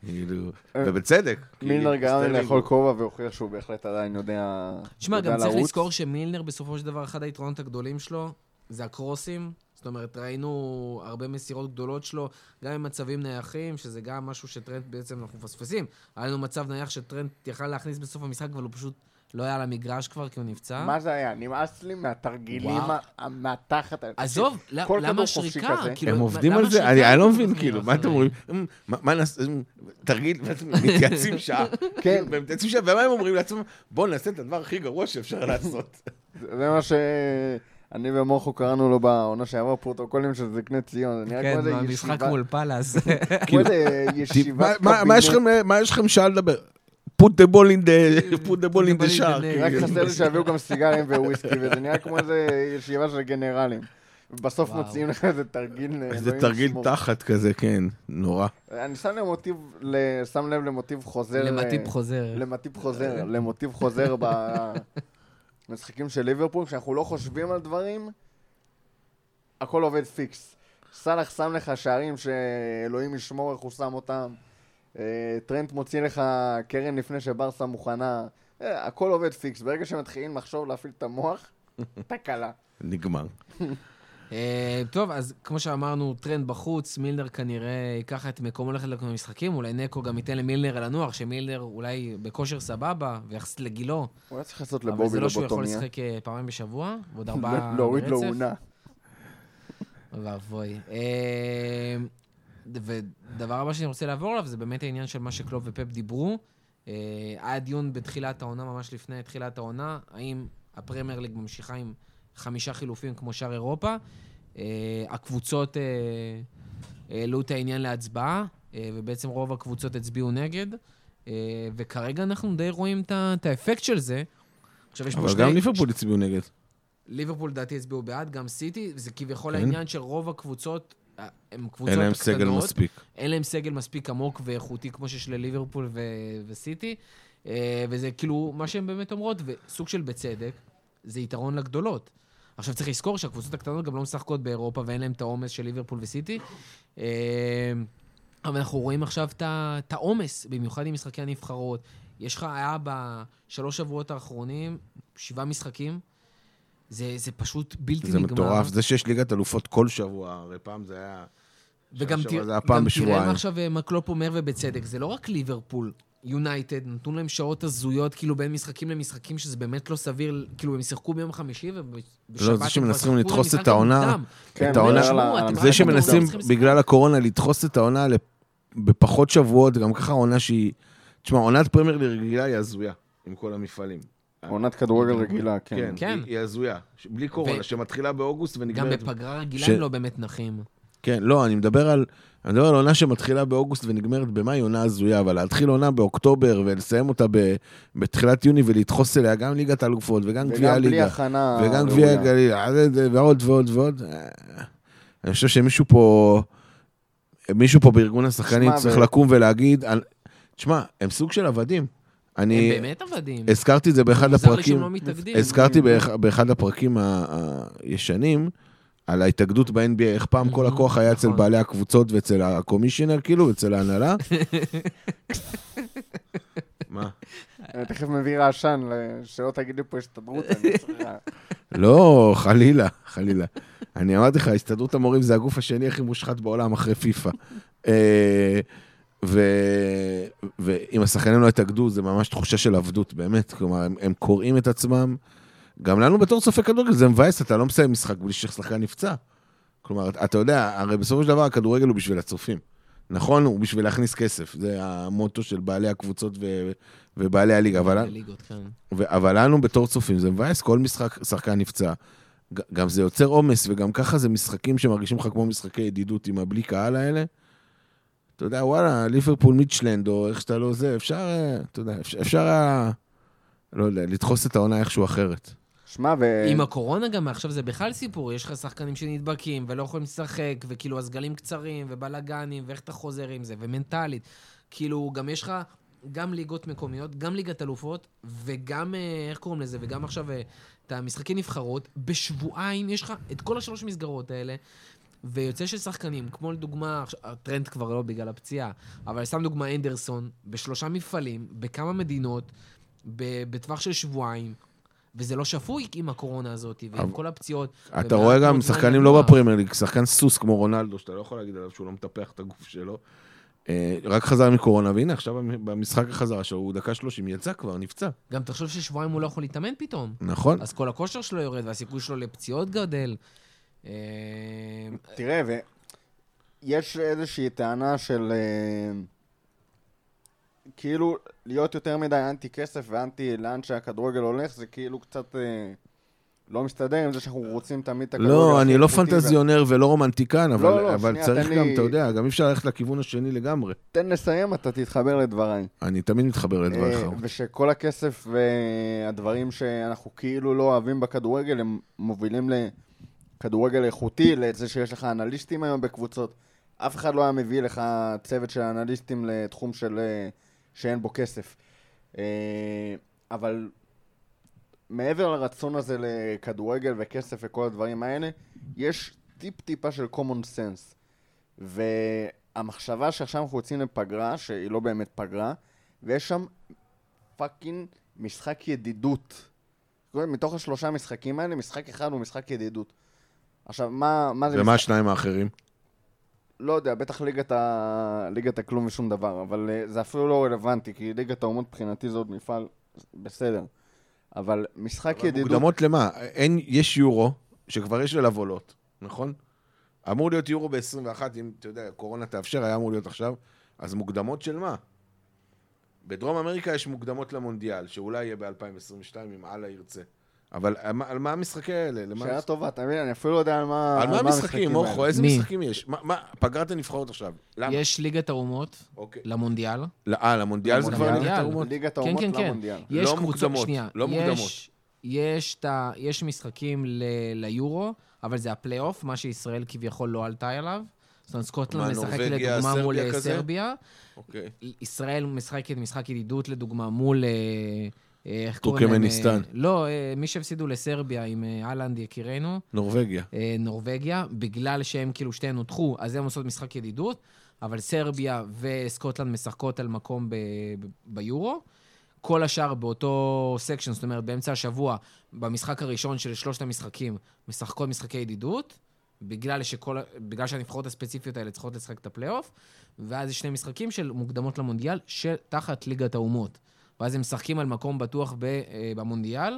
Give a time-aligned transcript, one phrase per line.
[0.05, 1.39] כאילו, ובצדק.
[1.61, 5.37] מילנר כאילו, גרם לי סטרלינג לאכול כובע והוכיח שהוא בהחלט עדיין יודע תשמע, יודע גם
[5.37, 5.63] צריך לרוץ.
[5.63, 8.31] לזכור שמילנר בסופו של דבר, אחד היתרונות הגדולים שלו
[8.69, 9.51] זה הקרוסים.
[9.81, 10.51] זאת אומרת, ראינו
[11.05, 12.29] הרבה מסירות גדולות שלו,
[12.63, 15.85] גם עם מצבים נייחים, שזה גם משהו שטרנט בעצם אנחנו מפספסים.
[16.15, 18.93] היה לנו מצב נייח שטרנט יכל להכניס בסוף המשחק, אבל הוא פשוט
[19.33, 20.83] לא היה על המגרש כבר, כי הוא נפצע.
[20.85, 21.33] מה זה היה?
[21.35, 22.79] נמאס לי מהתרגילים,
[23.29, 24.03] מהתחת.
[24.17, 24.85] עזוב, למה?
[25.81, 25.95] כזה.
[25.95, 26.89] כאילו, הם עובדים על זה?
[26.89, 28.07] אני אני לא מבין, כאילו, מה אתם?
[28.09, 28.29] אומרים?
[28.49, 29.41] "אמ, מה- מה נעשה?
[30.05, 30.37] תרגיל,
[30.83, 31.65] מתייעצים שעה.
[32.03, 32.23] כן.
[32.29, 33.61] והם מתייעצים שעה, ומה הם אומרים לעצמם?
[33.91, 36.01] בואו נעשה את הדבר הכי גרוע שאפשר לעשות.
[36.41, 36.91] זה מה ש...
[37.95, 41.73] אני ומוחו קראנו לו בעונה שעברה פרוטוקולים של זקני ציון, זה נראה כן, כמו איזה
[41.79, 42.97] במשחק ישיבה, מול פאלאס.
[43.47, 45.47] כמו איזה מה- ישיבת מה- יש קבינט.
[45.47, 46.55] לכם- מה יש לכם שעה לדבר?
[47.21, 49.43] put the ball in the put the ball in the shark.
[49.61, 53.79] רק חסר לי שיביאו גם סיגרים וויסקי, וזה נראה כמו איזה ישיבה של גנרלים.
[54.31, 54.83] ובסוף וואו.
[54.83, 56.71] מוציאים לך איזה תרגיל, אה, איזה תרגיל.
[56.83, 58.47] תחת כזה, כן, נורא.
[58.71, 59.55] אני שם לב מוטיב,
[60.33, 61.43] שם לב למוטיב חוזר.
[61.43, 62.25] למטיפ אה, חוזר.
[62.35, 64.15] למוטיב חוזר, למוטיב חוזר
[65.71, 68.09] במשחקים של ליברפול, כשאנחנו לא חושבים על דברים,
[69.61, 70.55] הכל עובד פיקס.
[70.93, 74.33] סאלח שם לך שערים שאלוהים ישמור איך הוא שם אותם.
[74.99, 76.21] אה, טרנט מוציא לך
[76.67, 78.27] קרן לפני שברסה מוכנה.
[78.61, 79.61] אה, הכל עובד פיקס.
[79.61, 81.49] ברגע שמתחילים לחשוב להפעיל את המוח,
[82.07, 82.51] תקלה.
[82.81, 83.25] נגמר.
[84.31, 89.73] אה, טוב, אז כמו שאמרנו, טרנט בחוץ, מילנר כנראה ייקח את מקומו ללכת למשחקים, אולי
[89.73, 94.83] נקו גם ייתן למילנר לנוח, שמילנר אולי בכושר סבבה, ויחסית לגילו, הוא היה צריך לעשות
[94.83, 95.63] אבל לבובי זה לא שהוא יכול.
[95.63, 98.27] לשחק אה, פעמיים בשבוע, ועוד ארבעה להוריד לו ברצף.
[98.27, 98.53] עונה.
[100.13, 100.79] ואבוי.
[100.91, 101.97] אה,
[102.67, 106.37] ודבר הבא שאני רוצה לעבור עליו זה באמת העניין של מה שקלוב ופפ דיברו.
[107.41, 111.93] היה דיון בתחילת העונה, ממש לפני תחילת העונה, האם הפרמייר ליג ממשיכה עם
[112.41, 113.95] חמישה חילופים כמו שאר אירופה.
[114.57, 114.63] אה,
[115.09, 115.81] הקבוצות אה,
[117.09, 120.67] העלו את העניין להצבעה, אה, ובעצם רוב הקבוצות הצביעו נגד.
[121.75, 124.23] וכרגע אנחנו די רואים את האפקט של זה.
[124.91, 125.41] עכשיו יש פה אבל שני...
[125.41, 126.39] גם ליברפול הצביעו נגד.
[127.07, 129.59] ליברפול לדעתי הצביעו בעד, גם סיטי, וזה כביכול כן.
[129.59, 132.91] העניין של רוב הקבוצות, הן קבוצות אין להם קטנות, סגל מספיק.
[133.17, 136.01] אין להם סגל מספיק עמוק ואיכותי כמו שיש לליברפול ו-
[136.47, 136.95] וסיטי,
[137.89, 140.51] וזה כאילו מה שהן באמת אומרות, וסוג של בצדק,
[141.03, 142.09] זה יתרון לגדולות.
[142.61, 145.99] עכשיו צריך לזכור שהקבוצות הקטנות גם לא משחקות באירופה ואין להן את העומס של ליברפול
[146.01, 146.39] וסיטי.
[146.97, 147.03] אה,
[148.45, 151.81] אבל אנחנו רואים עכשיו את העומס, במיוחד עם משחקי הנבחרות.
[152.19, 154.77] יש לך, היה בשלוש שבועות האחרונים,
[155.15, 155.99] שבעה משחקים.
[156.89, 158.33] זה, זה פשוט בלתי זה נגמר.
[158.33, 158.67] מטורף.
[158.67, 161.25] זה שיש ליגת אלופות כל שבוע, הרי פעם זה היה...
[161.93, 163.25] וגם תראה שעברה זה היה פעם גם תראה בשבועיים.
[163.25, 165.91] מה עכשיו אה, מה קלופ אומר, ובצדק, זה לא רק ליברפול,
[166.23, 170.81] יונייטד, נתנו להם שעות הזויות, כאילו בין משחקים למשחקים, שזה באמת לא סביר, כאילו הם
[170.81, 174.15] שיחקו ביום חמישי, ובשבת לא, זה שמנסים לדחוס את העונה-.
[174.55, 175.01] כן, את העונה-
[175.61, 176.39] זה שמנסים לשחק.
[176.49, 178.07] בגלל הקורונה לדחוס את העונה
[178.75, 180.71] בפחות שבועות, גם ככה עונה שהיא...
[181.21, 182.93] תשמע, עונת פרמייר ליג רגילה היא הזויה,
[183.27, 183.99] עם כל המפעלים.
[184.49, 185.75] עונת כדורגל רגילה, כן.
[185.75, 186.19] כן, כן.
[186.25, 186.77] היא- הזויה.
[187.09, 189.03] בלי קורונה, שמתחילה באוגוסט גם ונגמרת...
[189.03, 190.63] בפגרה רגילה הם לא באמת נחים.
[191.03, 192.05] כן, לא, אני מדבר על...
[192.45, 197.09] אני מדבר על עונה שמתחילה באוגוסט ונגמרת במאי, עונה הזויה, אבל להתחיל עונה באוקטובר ולסיים
[197.09, 197.55] אותה ב...
[197.95, 201.05] בתחילת יוני ולדחוס אליה גם ליגת האלופות וגם גביע וגם בלי הליגה.
[201.05, 202.11] הכנה וגם גביע.
[202.11, 202.53] הגליל,
[203.15, 204.01] ועוד ועוד ועוד.
[204.05, 204.27] אה,
[205.23, 206.43] אני חושב שמישהו פה,
[207.55, 209.85] מישהו פה בארגון השחקנים צריך ו- לקום ולהגיד,
[210.55, 211.85] תשמע, הם סוג של עבדים.
[212.37, 213.45] הם אני באמת עבדים.
[213.47, 214.89] הזכרתי את זה באחד הפרקים, לא.
[215.35, 217.25] הזכרתי באח- באחד הפרקים ה-
[217.83, 218.49] הישנים,
[219.07, 221.37] על ההתאגדות ב-NBA, איך פעם כל Mhm, הכוח היה אצל נכון.
[221.39, 224.15] בעלי הקבוצות ואצל הקומישיונר, כאילו, אצל ההנהלה.
[226.89, 227.09] מה?
[227.73, 228.81] אני תכף מביא רעשן,
[229.23, 231.15] שלא תגיד לי פה הסתדרות, אני צריכה...
[231.71, 233.45] לא, חלילה, חלילה.
[233.95, 237.29] אני אמרתי לך, הסתדרות המורים זה הגוף השני הכי מושחת בעולם אחרי פיפא.
[237.87, 238.59] אה,
[240.59, 243.51] ואם השחקנים לא יתאגדו, זה ממש תחושה של עבדות, באמת.
[243.53, 245.15] כלומר, הם, הם קוראים את עצמם.
[245.83, 249.15] גם לנו בתור צופה כדורגל זה מבאס, אתה לא מסיים משחק בלי ששחקן נפצע.
[249.81, 252.57] כלומר, אתה יודע, הרי בסופו של דבר הכדורגל הוא בשביל הצופים.
[253.09, 253.45] נכון?
[253.45, 254.55] הוא בשביל להכניס כסף.
[254.59, 256.71] זה המוטו של בעלי הקבוצות ו-
[257.17, 257.79] ובעלי הליגה.
[257.79, 257.97] אבל...
[257.97, 258.55] הליגות, כן.
[258.93, 261.93] ו- אבל לנו בתור צופים זה מבאס, כל משחק שחקן נפצע.
[262.73, 266.63] גם זה יוצר עומס, וגם ככה זה משחקים שמרגישים לך כמו משחקי ידידות עם הבלי
[266.63, 267.23] קהל האלה.
[268.35, 272.21] אתה יודע, וואלה, ליברפול מיטשלנד, או איך שאתה לא זה, אפשר, אה, אתה יודע, אפשר,
[272.21, 272.91] אפשר היה,
[273.73, 275.53] לא יודע, לדחוס את העונה איכשהו אחרת.
[275.93, 276.45] שמע, ו...
[276.47, 280.99] עם הקורונה גם, עכשיו זה בכלל סיפור, יש לך שחקנים שנדבקים ולא יכולים לשחק, וכאילו
[280.99, 284.23] הסגלים קצרים, ובלאגנים, ואיך אתה חוזר עם זה, ומנטלית.
[284.71, 285.51] כאילו, גם יש לך
[286.11, 290.41] גם ליגות מקומיות, גם ליגת אלופות, וגם, אה, איך קוראים לזה, וגם עכשיו אה,
[290.87, 294.55] את המשחקי נבחרות, בשבועיים יש לך את כל השלוש מסגרות האלה.
[295.23, 298.71] ויוצא של שחקנים, כמו לדוגמה, הטרנד כבר לא בגלל הפציעה,
[299.07, 302.51] אבל סתם דוגמה אנדרסון, בשלושה מפעלים, בכמה מדינות,
[303.49, 304.53] בטווח של שבועיים,
[305.15, 307.73] וזה לא שפוי עם הקורונה הזאת, ועם אבל- כל הפציעות.
[307.99, 309.21] אתה רואה גם שחקנים לא.
[309.21, 312.39] בפרמייר ליג, שחקן סוס כמו רונלדו, שאתה לא יכול להגיד עליו שהוא לא מטפח את
[312.39, 312.97] הגוף שלו.
[313.69, 315.33] אה, רק חזר מקורונה, והנה עכשיו
[315.63, 318.09] במשחק החזרה שלו, הוא דקה 30 יצא כבר, נפצע.
[318.31, 320.13] גם תחשוב ששבועיים הוא לא יכול להתאמן פתאום.
[320.21, 320.61] נכון?
[320.61, 323.15] אז כל הכושר שלו יורד, והסיכוי שלו לפציעות גדל.
[323.85, 323.91] אה,
[325.15, 325.41] תראה,
[326.63, 328.91] ויש איזושהי טענה של אה,
[330.77, 335.73] כאילו להיות יותר מדי אנטי כסף ואנטי לאן שהכדורגל הולך, זה כאילו קצת אה,
[336.49, 340.51] לא מסתדר עם זה שאנחנו רוצים תמיד את הכדורגל לא, אני לא פנטזיונר ולא רומנטיקן,
[340.51, 343.31] אבל, לא, אבל שנייה, צריך גם, לי- אתה יודע, גם אי אפשר ללכת לכיוון השני
[343.31, 343.73] לגמרי.
[343.91, 345.67] תן לסיים, אתה תתחבר לדבריי.
[345.81, 346.97] אני תמיד מתחבר לדבריך.
[347.03, 352.49] אה, ושכל הכסף והדברים שאנחנו כאילו לא אוהבים בכדורגל, הם מובילים
[353.39, 356.33] לכדורגל איכותי, לזה שיש לך אנליסטים היום בקבוצות.
[356.77, 357.81] אף אחד לא היה מביא לך
[358.23, 359.99] צוות של אנליסטים לתחום של...
[360.73, 361.55] שאין בו כסף.
[362.17, 362.95] אה,
[363.31, 363.69] אבל
[364.89, 368.29] מעבר לרצון הזה לכדורגל וכסף וכל הדברים האלה,
[368.77, 370.95] יש טיפ-טיפה של common sense.
[371.57, 375.53] והמחשבה שעכשיו אנחנו יוצאים לפגרה, שהיא לא באמת פגרה,
[376.03, 376.45] ויש שם
[377.35, 379.45] פאקינג משחק ידידות.
[380.13, 382.93] מתוך השלושה משחקים האלה, משחק אחד הוא משחק ידידות.
[383.65, 384.75] עכשיו, מה, מה זה ומה משחק?
[384.75, 385.49] השניים האחרים?
[386.61, 388.29] לא יודע, בטח ליגת, ה...
[388.31, 392.17] ליגת הכלום ושום דבר, אבל uh, זה אפילו לא רלוונטי, כי ליגת האומות מבחינתי זה
[392.17, 392.67] עוד מפעל
[393.13, 393.65] בסדר.
[394.35, 395.51] אבל משחק אבל ידידות...
[395.51, 396.09] מוקדמות למה?
[396.15, 397.31] אין, יש יורו,
[397.67, 399.33] שכבר יש עליו עולות, נכון?
[400.11, 403.33] אמור להיות יורו ב-21, אם, אתה יודע, קורונה תאפשר, היה אמור להיות עכשיו.
[403.77, 404.75] אז מוקדמות של מה?
[406.07, 410.01] בדרום אמריקה יש מוקדמות למונדיאל, שאולי יהיה ב-2022, אם אללה ירצה.
[410.53, 410.75] אבל
[411.07, 412.05] על מה- המשחקים האלה?
[412.05, 412.97] למה שאלה טובה, אתה מבין?
[412.97, 414.01] אני אפילו לא יודע על מה...
[414.01, 414.75] על מה המשחקים?
[414.75, 415.05] האלה.
[415.05, 415.21] איזה?
[415.21, 415.85] משחקים יש?
[415.87, 417.33] מה- פגרת הנבחרות עכשיו.
[417.57, 417.73] למה?
[417.73, 419.21] יש ליגת האומות אוקיי.
[419.25, 419.79] למונדיאל.
[420.07, 421.19] לא, אה, למונדיאל זה כבר.
[421.19, 421.67] ליגת האומות?
[421.69, 422.43] ליגת כן, האומות כן, כן.
[422.45, 422.79] למונדיאל.
[422.89, 424.51] יש לא מוקדמות, לא יש, מוקדמות.
[425.03, 427.03] יש, משחקים ל,
[427.35, 427.93] ליורו,
[428.23, 430.81] אבל זה הפלייאוף, מה שישראל כביכול לא עלתה אליו.
[431.25, 433.33] זאת אומרת, סקוטלנד משחקת נורבגיה, לדוגמה מול סרביה אה, כזה?
[433.35, 433.73] סרביה.
[434.17, 434.49] אוקיי.
[434.81, 437.23] ישראל משחקת משחק ידידות לדוגמה מול...
[438.27, 438.89] אה, איך קוראים להם?
[438.89, 439.35] טורקמניסטן.
[439.35, 442.59] אה, לא, אה, מי שהפסידו לסרביה עם אה, האלנד יקירנו.
[442.73, 443.23] נורבגיה.
[443.59, 447.21] נורבגיה, בגלל שהם כאילו שתיהן הודחו, אז הם עושות משחק ידידות,
[447.61, 450.35] אבל סרביה וסקוטלנד משחקות על מקום ב-
[450.79, 451.61] ב- ביורו.
[452.21, 454.97] כל השאר באותו section, זאת אומרת, באמצע השבוע,
[455.33, 457.17] במשחק הראשון של שלושת המשחקים,
[457.47, 458.79] משחקות משחקי ידידות,
[459.21, 462.51] בגלל, שכל, בגלל שהנבחרות הספציפיות האלה צריכות לשחק את הפלייאוף,
[462.99, 466.57] ואז יש שני משחקים של מוקדמות למונדיאל, שתחת ליגת האומות.
[467.01, 468.61] ואז הם משחקים על מקום בטוח ב, אה,
[468.95, 469.53] במונדיאל,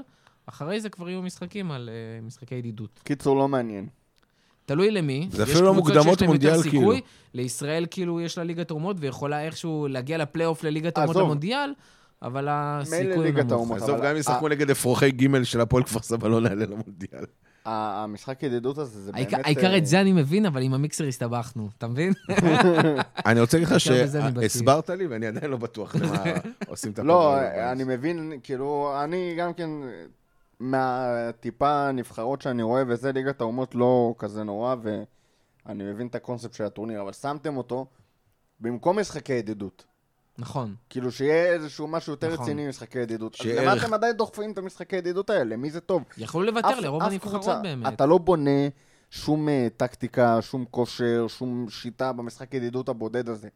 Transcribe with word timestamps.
אחרי 0.45 0.81
זה 0.81 0.89
כבר 0.89 1.09
יהיו 1.09 1.21
משחקים 1.21 1.71
על 1.71 1.89
אה, 1.89 2.21
משחקי 2.27 2.55
ידידות. 2.55 2.99
קיצור, 3.03 3.37
לא 3.37 3.47
מעניין. 3.47 3.87
תלוי 4.65 4.91
למי. 4.91 5.27
זה 5.31 5.43
יש 5.43 5.49
אפילו 5.49 5.65
לא 5.65 5.73
מוקדמות 5.73 6.21
מונדיאל. 6.23 6.61
כאילו. 6.69 6.93
לישראל 7.33 7.85
כאילו 7.91 8.21
יש 8.21 8.37
לה 8.37 8.43
ליגת 8.43 8.71
האומות 8.71 8.95
ויכולה 8.99 9.45
איכשהו 9.45 9.87
להגיע 9.89 10.17
לפלייאוף 10.17 10.63
לליגת 10.63 10.97
האומות 10.97 11.15
עזוב. 11.15 11.23
למונדיאל, 11.25 11.73
אבל 12.21 12.47
הסיכוי 12.51 13.31
נמוך. 13.31 13.71
עזוב, 13.71 13.97
גם 13.97 14.05
אם 14.05 14.17
ישחקו 14.17 14.47
ה- 14.47 14.49
נגד 14.49 14.69
אפרוחי 14.69 15.11
ג' 15.11 15.43
של 15.43 15.61
הפועל 15.61 15.83
כפר 15.83 15.99
סבא 15.99 16.27
לא 16.27 16.41
נעלה 16.41 16.65
למונדיאל. 16.65 17.23
המשחק 17.65 18.43
ידידות 18.43 18.77
הזה 18.77 19.01
זה 19.01 19.11
באמת... 19.11 19.33
העיקר- 19.33 19.71
אה, 19.71 19.77
את 19.77 19.85
זה 19.85 20.01
אני 20.01 20.11
מבין, 20.13 20.45
אבל 20.45 20.61
עם 20.61 20.73
המיקסר 20.73 21.07
הסתבכנו, 21.07 21.69
אתה 21.77 21.87
מבין? 21.87 22.13
אני 23.25 23.39
רוצה 23.41 23.57
להגיד 23.57 23.73
לך. 23.73 23.79
שהסברת 23.79 24.89
לי, 24.89 25.07
ואני 25.07 25.25
עדיין 25.27 25.51
לא 25.51 25.57
בטוח 25.57 25.95
למה 25.95 26.23
עושים 26.67 26.91
את 26.91 26.99
לא, 26.99 27.37
הפגרה. 27.37 27.71
אני 27.71 27.83
מבין, 27.83 28.39
כאילו, 28.43 28.93
אני 29.03 29.35
גם 29.37 29.53
כן, 29.53 29.69
מהטיפה 30.59 31.87
הנבחרות 31.89 32.41
שאני 32.41 32.63
רואה, 32.63 32.83
וזה 32.87 33.11
ליגת 33.11 33.41
האומות 33.41 33.75
לא 33.75 34.15
כזה 34.17 34.43
נורא, 34.43 34.75
ואני 34.81 35.83
מבין 35.83 36.07
את 36.07 36.15
הקונספט 36.15 36.53
של 36.53 36.63
הטורניר, 36.63 37.01
אבל 37.01 37.13
שמתם 37.13 37.57
אותו 37.57 37.85
במקום 38.59 38.99
משחקי 38.99 39.33
ידידות. 39.33 39.85
נכון. 40.37 40.75
כאילו 40.89 41.11
שיהיה 41.11 41.53
איזשהו 41.53 41.87
משהו 41.87 42.13
יותר 42.13 42.33
נכון. 42.33 42.43
רציני 42.43 42.65
ממשחקי 42.65 42.99
ידידות. 42.99 43.33
אז 43.33 43.41
שיהיה 43.41 43.61
למה. 43.61 43.81
אתם 43.81 43.93
עדיין 43.93 44.15
דוחפים 44.17 44.51
את 44.51 44.57
המשחקי 44.57 44.95
ידידות 44.95 45.29
האלה? 45.29 45.43
למי 45.43 45.69
זה 45.69 45.79
טוב? 45.81 46.03
יכלו 46.17 46.43
לוותר 46.43 46.79
לרוב 46.79 47.03
הנבחרות 47.03 47.61
באמת. 47.63 47.93
אתה 47.93 48.05
לא 48.05 48.17
בונה 48.17 48.67
שום 49.09 49.49
אה, 49.49 49.67
טקטיקה, 49.77 50.41
שום 50.41 50.65
כושר, 50.71 51.25
שום 51.27 51.65
שיטה 51.69 52.11
במשחק 52.11 52.53
ידידות 52.53 52.89
הבודד 52.89 53.29
הזה. 53.29 53.49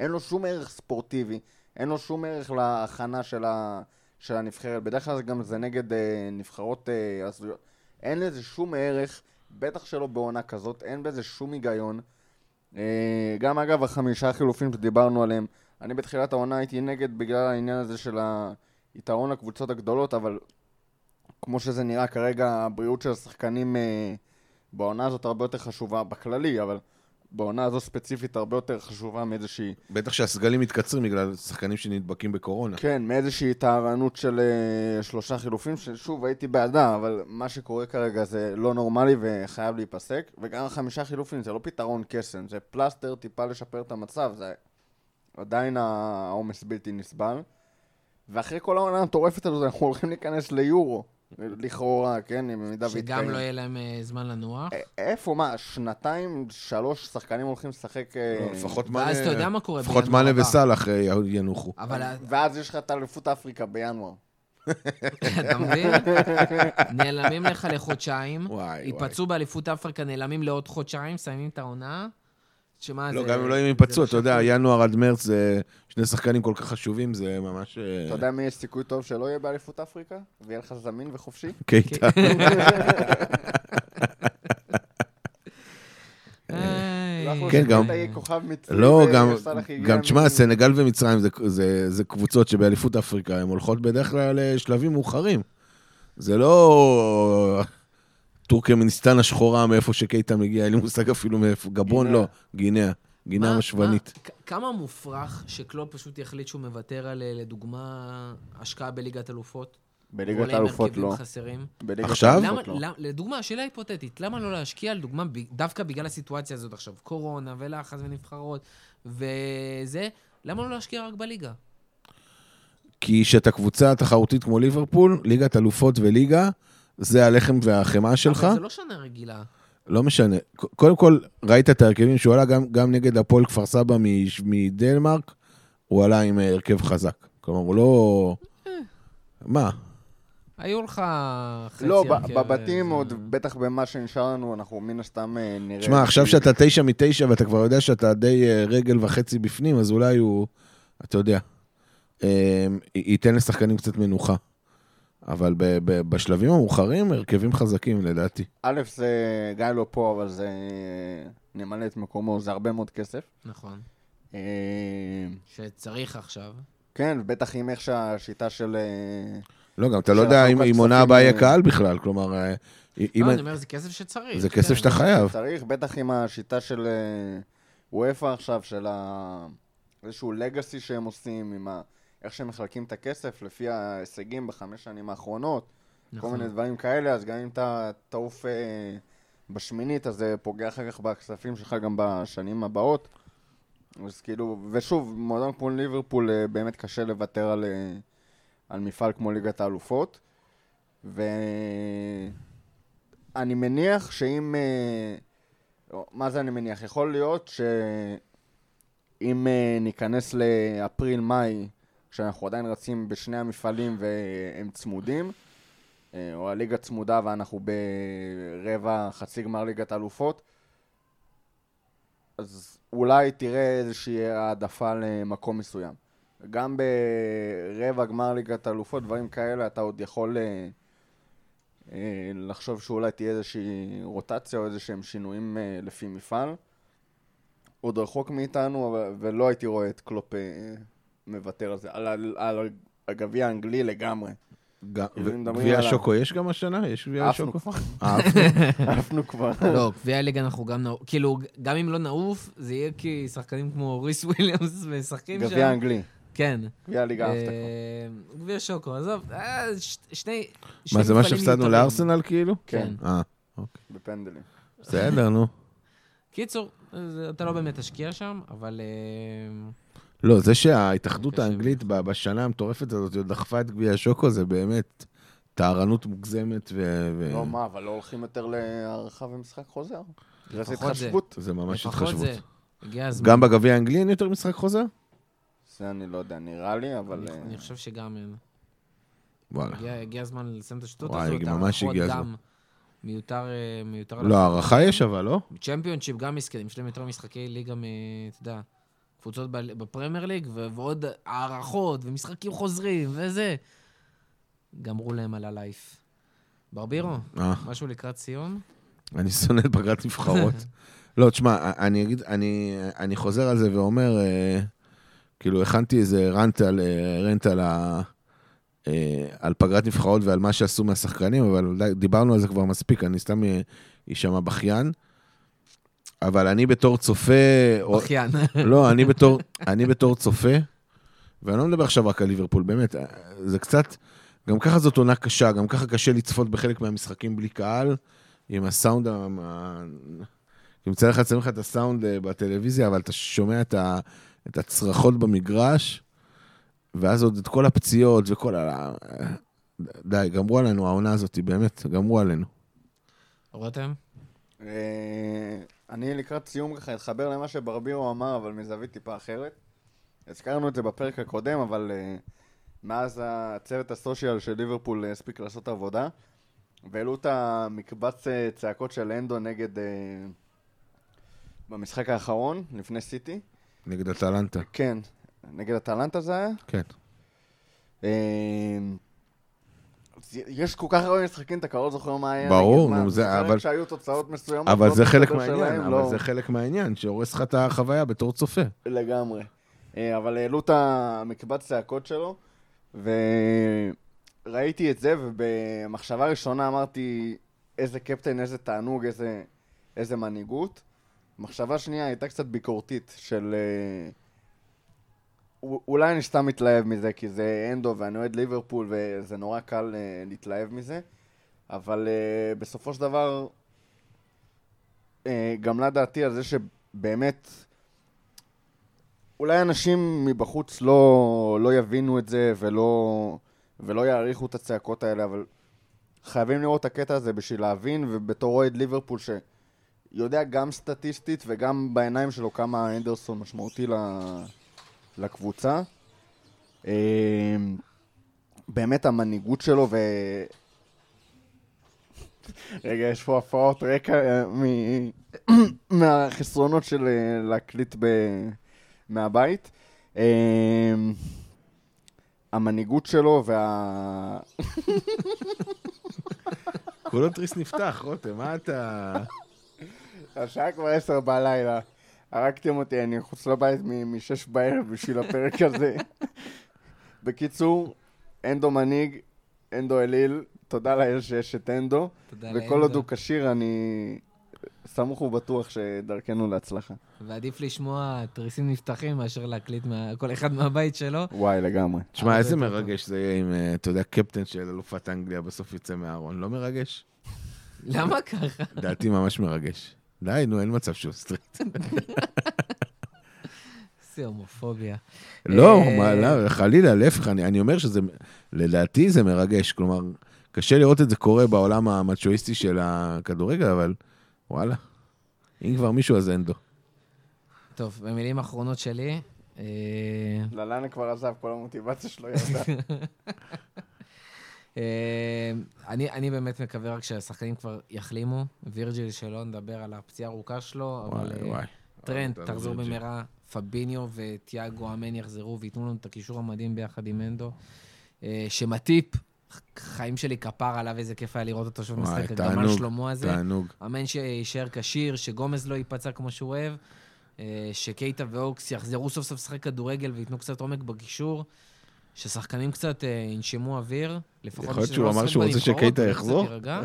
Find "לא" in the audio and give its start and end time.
38.56-38.74, 41.52-41.60, 53.30-53.36, 58.40-58.52, 73.12-73.22, 73.48-73.54, 87.24-87.30, 88.70-89.06, 96.38-97.62, 102.12-102.26, 110.96-111.14, 112.74-112.80, 114.40-114.52, 120.62-120.70, 128.60-128.68, 129.86-130.02, 137.74-138.36, 141.86-142.04, 159.66-159.86, 169.78-169.88, 170.14-170.20, 172.26-172.36, 249.74-249.92, 251.88-251.98, 267.44-267.52, 270.28-270.40, 277.32-277.46, 277.82-277.90, 286.06-286.18, 294.22-294.36, 295.24-295.40, 311.18-311.30, 328.54-328.90, 331.58-331.64, 381.82-381.90, 384.88-384.94, 385.90-386.08, 420.80-421.58, 421.60-421.74, 486.40-486.50, 495.46-495.82, 496.14-496.48, 535.68-535.74, 545.04-545.10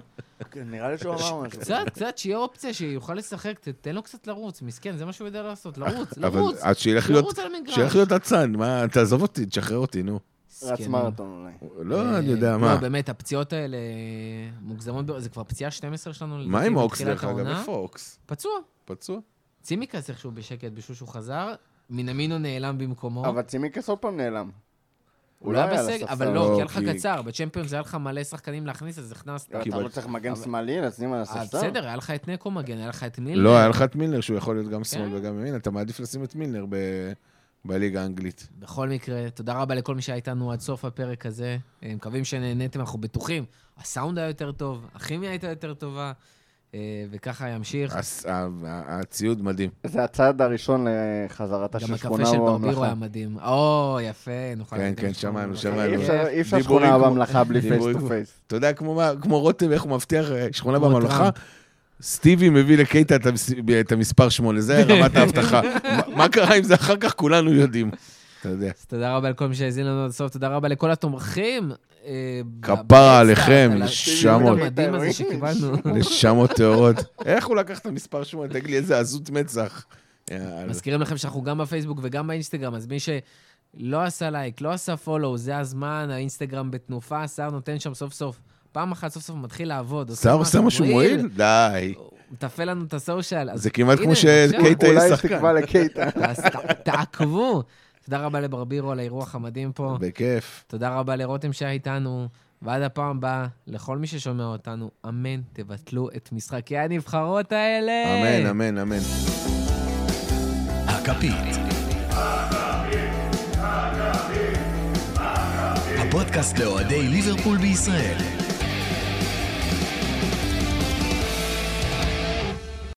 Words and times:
נראה 0.56 0.92
לי 0.92 0.98
שהוא 0.98 1.16
אמר 1.16 1.42
משהו. 1.42 1.60
קצת, 1.62 1.86
קצת, 1.94 2.18
שיהיה 2.18 2.38
אופציה, 2.38 2.74
שיוכל 2.74 3.14
לשחק, 3.14 3.60
תן 3.82 3.96
לו 3.96 4.04
קצת 4.04 4.28
לרוץ, 4.28 4.62
מסכן, 4.62 4.98
זה 4.98 5.06
מה 5.06 5.14
שהוא 5.14 5.28
יודע 5.28 5.44
לעשות, 5.44 5.78
לרוץ, 5.78 6.18
אבל 6.18 6.40
לרוץ, 6.40 6.86
להיות, 6.86 7.10
לרוץ 7.10 7.40
על 7.40 7.56
המגרש. 7.56 7.76
שילך 7.76 7.96
להיות 7.96 8.12
אצן, 8.12 8.52
מה, 8.52 8.86
תעזוב 8.92 9.22
אותי, 9.22 9.46
תשחרר 9.46 9.78
אותי, 9.78 10.04
נו. 10.04 10.20
רץ. 10.64 10.88
מרתון 10.88 11.46
אולי. 11.62 11.86
לא, 11.90 12.06
אה, 12.06 12.18
אני 12.18 12.28
יודע 12.28 12.52
לא, 12.52 12.60
מה. 12.60 12.78
באמת, 12.78 13.10
הפציעות 13.10 13.54
האלה 13.54 13.78
מוגזמות, 14.62 15.06
זה 15.18 15.30
כבר 15.30 15.44
פציעה 15.44 15.72
12 15.72 16.14
שלנו, 16.14 16.38
מה 16.46 16.62
עם 16.62 16.78
אוקס, 16.78 17.02
דרך 17.02 17.24
אגב? 17.24 17.48
איפה 17.48 17.72
אוקס? 17.72 18.20
פצוע. 18.26 18.52
פצוע? 18.86 19.20
צימקס 19.62 20.10
איכשהו 20.10 20.32
בשקט, 20.32 20.72
בשושו 20.74 21.08
חזר, 21.08 21.54
מינמינו 21.90 22.38
נעלם 22.38 22.78
במקומו. 22.78 23.26
אבל 23.26 23.42
צימיקס 23.42 23.90
עוד 23.90 23.98
פעם 23.98 24.18
נעלם. 24.18 24.50
הוא 25.40 25.54
לא 25.54 25.60
היה 25.60 25.80
על 25.80 25.88
בסגל. 25.88 26.06
אבל 26.08 26.28
לא, 26.28 26.34
לא, 26.34 26.48
כי 26.48 26.56
היה 26.56 26.66
לך 26.66 26.80
קצר, 26.98 27.22
בצ'מפיונס 27.22 27.74
היה 27.74 27.82
לך 27.82 27.96
מלא 27.96 28.24
שחקנים 28.24 28.68
להכניס, 28.68 29.00
אז 29.00 29.12
הכנסת. 29.12 29.50
אתה 29.56 29.80
לא 29.80 29.88
צריך 29.90 30.08
מגן 30.08 30.36
שמאלי, 30.36 30.82
לשים 30.82 31.14
על 31.14 31.22
הספסל? 31.22 31.58
בסדר, 31.58 31.86
היה 31.86 31.96
לך 31.96 32.12
את 32.12 32.28
נקו 32.28 32.52
מגן, 32.52 32.78
היה 32.78 32.88
לך 32.88 33.04
את 33.04 33.20
מילר. 33.20 33.44
לא, 33.44 33.58
היה 33.58 33.68
לך 33.68 33.82
את 33.82 33.96
מילנר, 33.96 34.22
שהוא 34.22 34.38
יכול 34.38 34.56
להיות 34.56 34.72
גם 34.72 34.84
שמאל 34.84 35.10
כן. 35.10 35.16
וגם 35.16 35.40
ימין, 35.40 35.56
אתה 35.56 35.72
מעדיף 35.72 36.00
לשים 36.00 36.24
את 36.24 36.36
מילנר 36.36 36.66
ב- 36.70 37.12
בליגה 37.66 38.02
האנגלית. 38.02 38.48
בכל 38.60 38.90
מקרה, 38.90 39.30
תודה 39.30 39.54
רבה 39.54 39.76
לכל 39.76 39.96
מי 39.96 40.02
שהיה 40.02 40.16
איתנו 40.16 40.52
עד 40.52 40.60
סוף 40.60 40.86
הפרק 40.86 41.26
הזה. 41.26 41.58
אה, 41.84 41.96
מקווים 41.96 42.26
שנהניתם, 42.26 42.80
אנחנו 42.80 43.00
בטוחים. 43.02 43.46
הסאונד 43.78 44.18
היה 44.18 44.28
יותר 44.28 44.52
טוב, 44.52 44.86
הכימיה 44.96 45.30
הייתה 45.30 45.48
יותר 45.48 45.74
טובה, 45.74 46.12
וככה 47.12 47.50
ימשיך. 47.50 47.98
הציוד 48.88 49.42
מדהים. 49.44 49.70
זה 49.86 50.04
הצעד 50.04 50.42
הראשון 50.42 50.88
לחזרתה 51.26 51.80
גם 51.80 51.88
של 51.88 51.94
הקפה 51.94 52.06
שכונה 52.08 52.26
של 52.26 52.38
ברבירו 52.38 52.60
בממלכה. 52.60 52.86
היה 52.86 52.96
מדהים. 52.96 53.38
או, 53.46 54.00
יפה, 54.04 54.32
נוכל... 54.58 54.76
כן, 54.78 54.94
כן, 54.98 55.14
שמענו, 55.14 55.38
בממלכה. 55.40 55.62
שמענו. 55.62 55.94
אי 56.28 56.42
אפשר- 56.42 56.62
שכונה 56.62 56.98
בממלכה 56.98 57.44
בלי 57.44 57.62
פייס 57.62 57.84
טו 57.94 58.08
פייס. 58.08 58.32
אתה 58.48 58.56
יודע, 58.56 58.74
כמו 58.74 59.02
רותם, 59.40 59.72
איך 59.72 59.82
הוא 59.84 59.92
מבטיח 59.92 60.32
אה, 60.32 60.48
שכונה 60.52 60.80
בממלכה? 60.80 61.18
טראמפ. 61.18 61.34
סטיבי 62.02 62.50
מביא 62.50 62.78
לקייטה 62.78 63.16
את 63.16 63.26
המס- 63.26 63.52
את 63.80 63.92
המספר 63.92 64.30
8, 64.30 64.62
זה 64.62 64.84
רמת 64.84 65.16
האבטחה. 65.18 65.62
מה 66.16 66.30
קרה 66.30 66.56
עם 66.56 66.64
זה 66.64 66.76
אחר 66.76 66.98
כך, 66.98 67.14
כולנו 67.16 67.54
יודעים. 67.54 67.92
אתה 68.40 68.50
יודע. 68.50 68.72
אז 68.80 68.86
תודה 68.86 69.16
רבה 69.16 69.30
לכל 69.30 69.48
מי 69.48 69.56
שהאזין 69.56 69.86
לנו 69.86 70.04
עד 70.04 70.10
הסוף, 70.10 70.32
תודה 70.32 70.48
רבה 70.48 70.68
לכל 70.68 70.92
התומכים. 70.92 71.72
אה, 72.06 72.42
כפרה 72.62 73.20
עליכם, 73.20 73.70
על 73.74 73.84
נשמות. 73.84 74.60
המדהים 74.60 74.94
הזה 74.96 75.14
שקיבלנו. 75.14 75.76
נשמות 76.00 76.52
טהורות. 76.52 76.96
איך 77.26 77.46
הוא 77.46 77.56
לקח 77.56 77.80
את 77.80 77.86
המספר 77.86 78.24
8? 78.24 78.54
תגיד 78.54 78.70
לי, 78.70 78.78
איזה 78.78 79.00
עזות 79.00 79.30
מצח. 79.30 79.86
מזכירים 80.68 81.02
לכם 81.02 81.18
שאנחנו 81.18 81.42
גם 81.42 81.58
בפייסבוק 81.58 82.00
וגם 82.02 82.28
באינסטגרם, 82.28 82.76
אז 82.76 82.88
מי 82.88 82.98
שלא 83.00 84.04
עשה 84.04 84.30
לייק, 84.30 84.62
לא 84.62 84.72
עשה 84.72 84.98
פולו, 84.98 85.38
זה 85.38 85.58
הזמן, 85.58 86.08
האינסטגרם 86.12 86.72
בתנופה, 86.72 87.28
שר 87.28 87.50
נותן 87.50 87.80
שם 87.80 87.94
סוף 87.94 88.14
סוף. 88.14 88.40
פעם 88.72 88.92
אחת 88.92 89.12
סוף 89.12 89.24
סוף 89.24 89.36
מתחיל 89.36 89.68
לעבוד. 89.68 90.12
שר 90.14 90.34
עושה 90.34 90.62
משהו 90.62 90.86
מועיל? 90.86 91.28
די. 91.28 91.94
הוא 91.98 92.10
מתפעל 92.32 92.70
לנו 92.70 92.86
את 92.86 92.94
הסושיאל. 92.94 93.58
זה 93.58 93.70
כמעט 93.70 94.00
כמו. 94.00 94.16
שקייטה 94.16 94.88
אולי 94.88 95.00
יהיה 95.00 95.08
יש 95.08 95.14
שחקן. 95.14 95.36
תקווה 95.36 95.54
לקייטה. 95.54 96.10
אז 96.16 96.44
תעקבו. 96.84 97.64
תודה 98.10 98.26
רבה 98.26 98.40
לברבירו 98.40 98.92
על 98.92 99.00
האירוח 99.00 99.36
המדהים 99.36 99.72
פה. 99.72 99.98
בכיף. 100.00 100.64
תודה 100.68 100.90
רבה 100.96 101.16
לרותם 101.16 101.54
שהיה 101.54 101.72
איתנו. 101.72 102.28
ועד 102.62 102.82
הפעם 102.82 103.18
הבאה, 103.18 103.48
לכל 103.68 103.98
מי 103.98 104.08
ששומע 104.08 104.44
אותנו, 104.46 104.92
אמן, 105.10 105.42
תבטלו 105.54 106.10
את 106.16 106.30
משחקי 106.32 106.78
הנבחרות 106.78 107.52
האלה. 107.52 107.92
אמן, 108.06 108.46
אמן, 108.50 108.78
אמן. 108.78 108.98
הכפית. 110.88 111.56
הפודקאסט 116.00 116.60
לאוהדי 116.60 117.08
ליברפול 117.08 117.58
בישראל. 117.58 118.49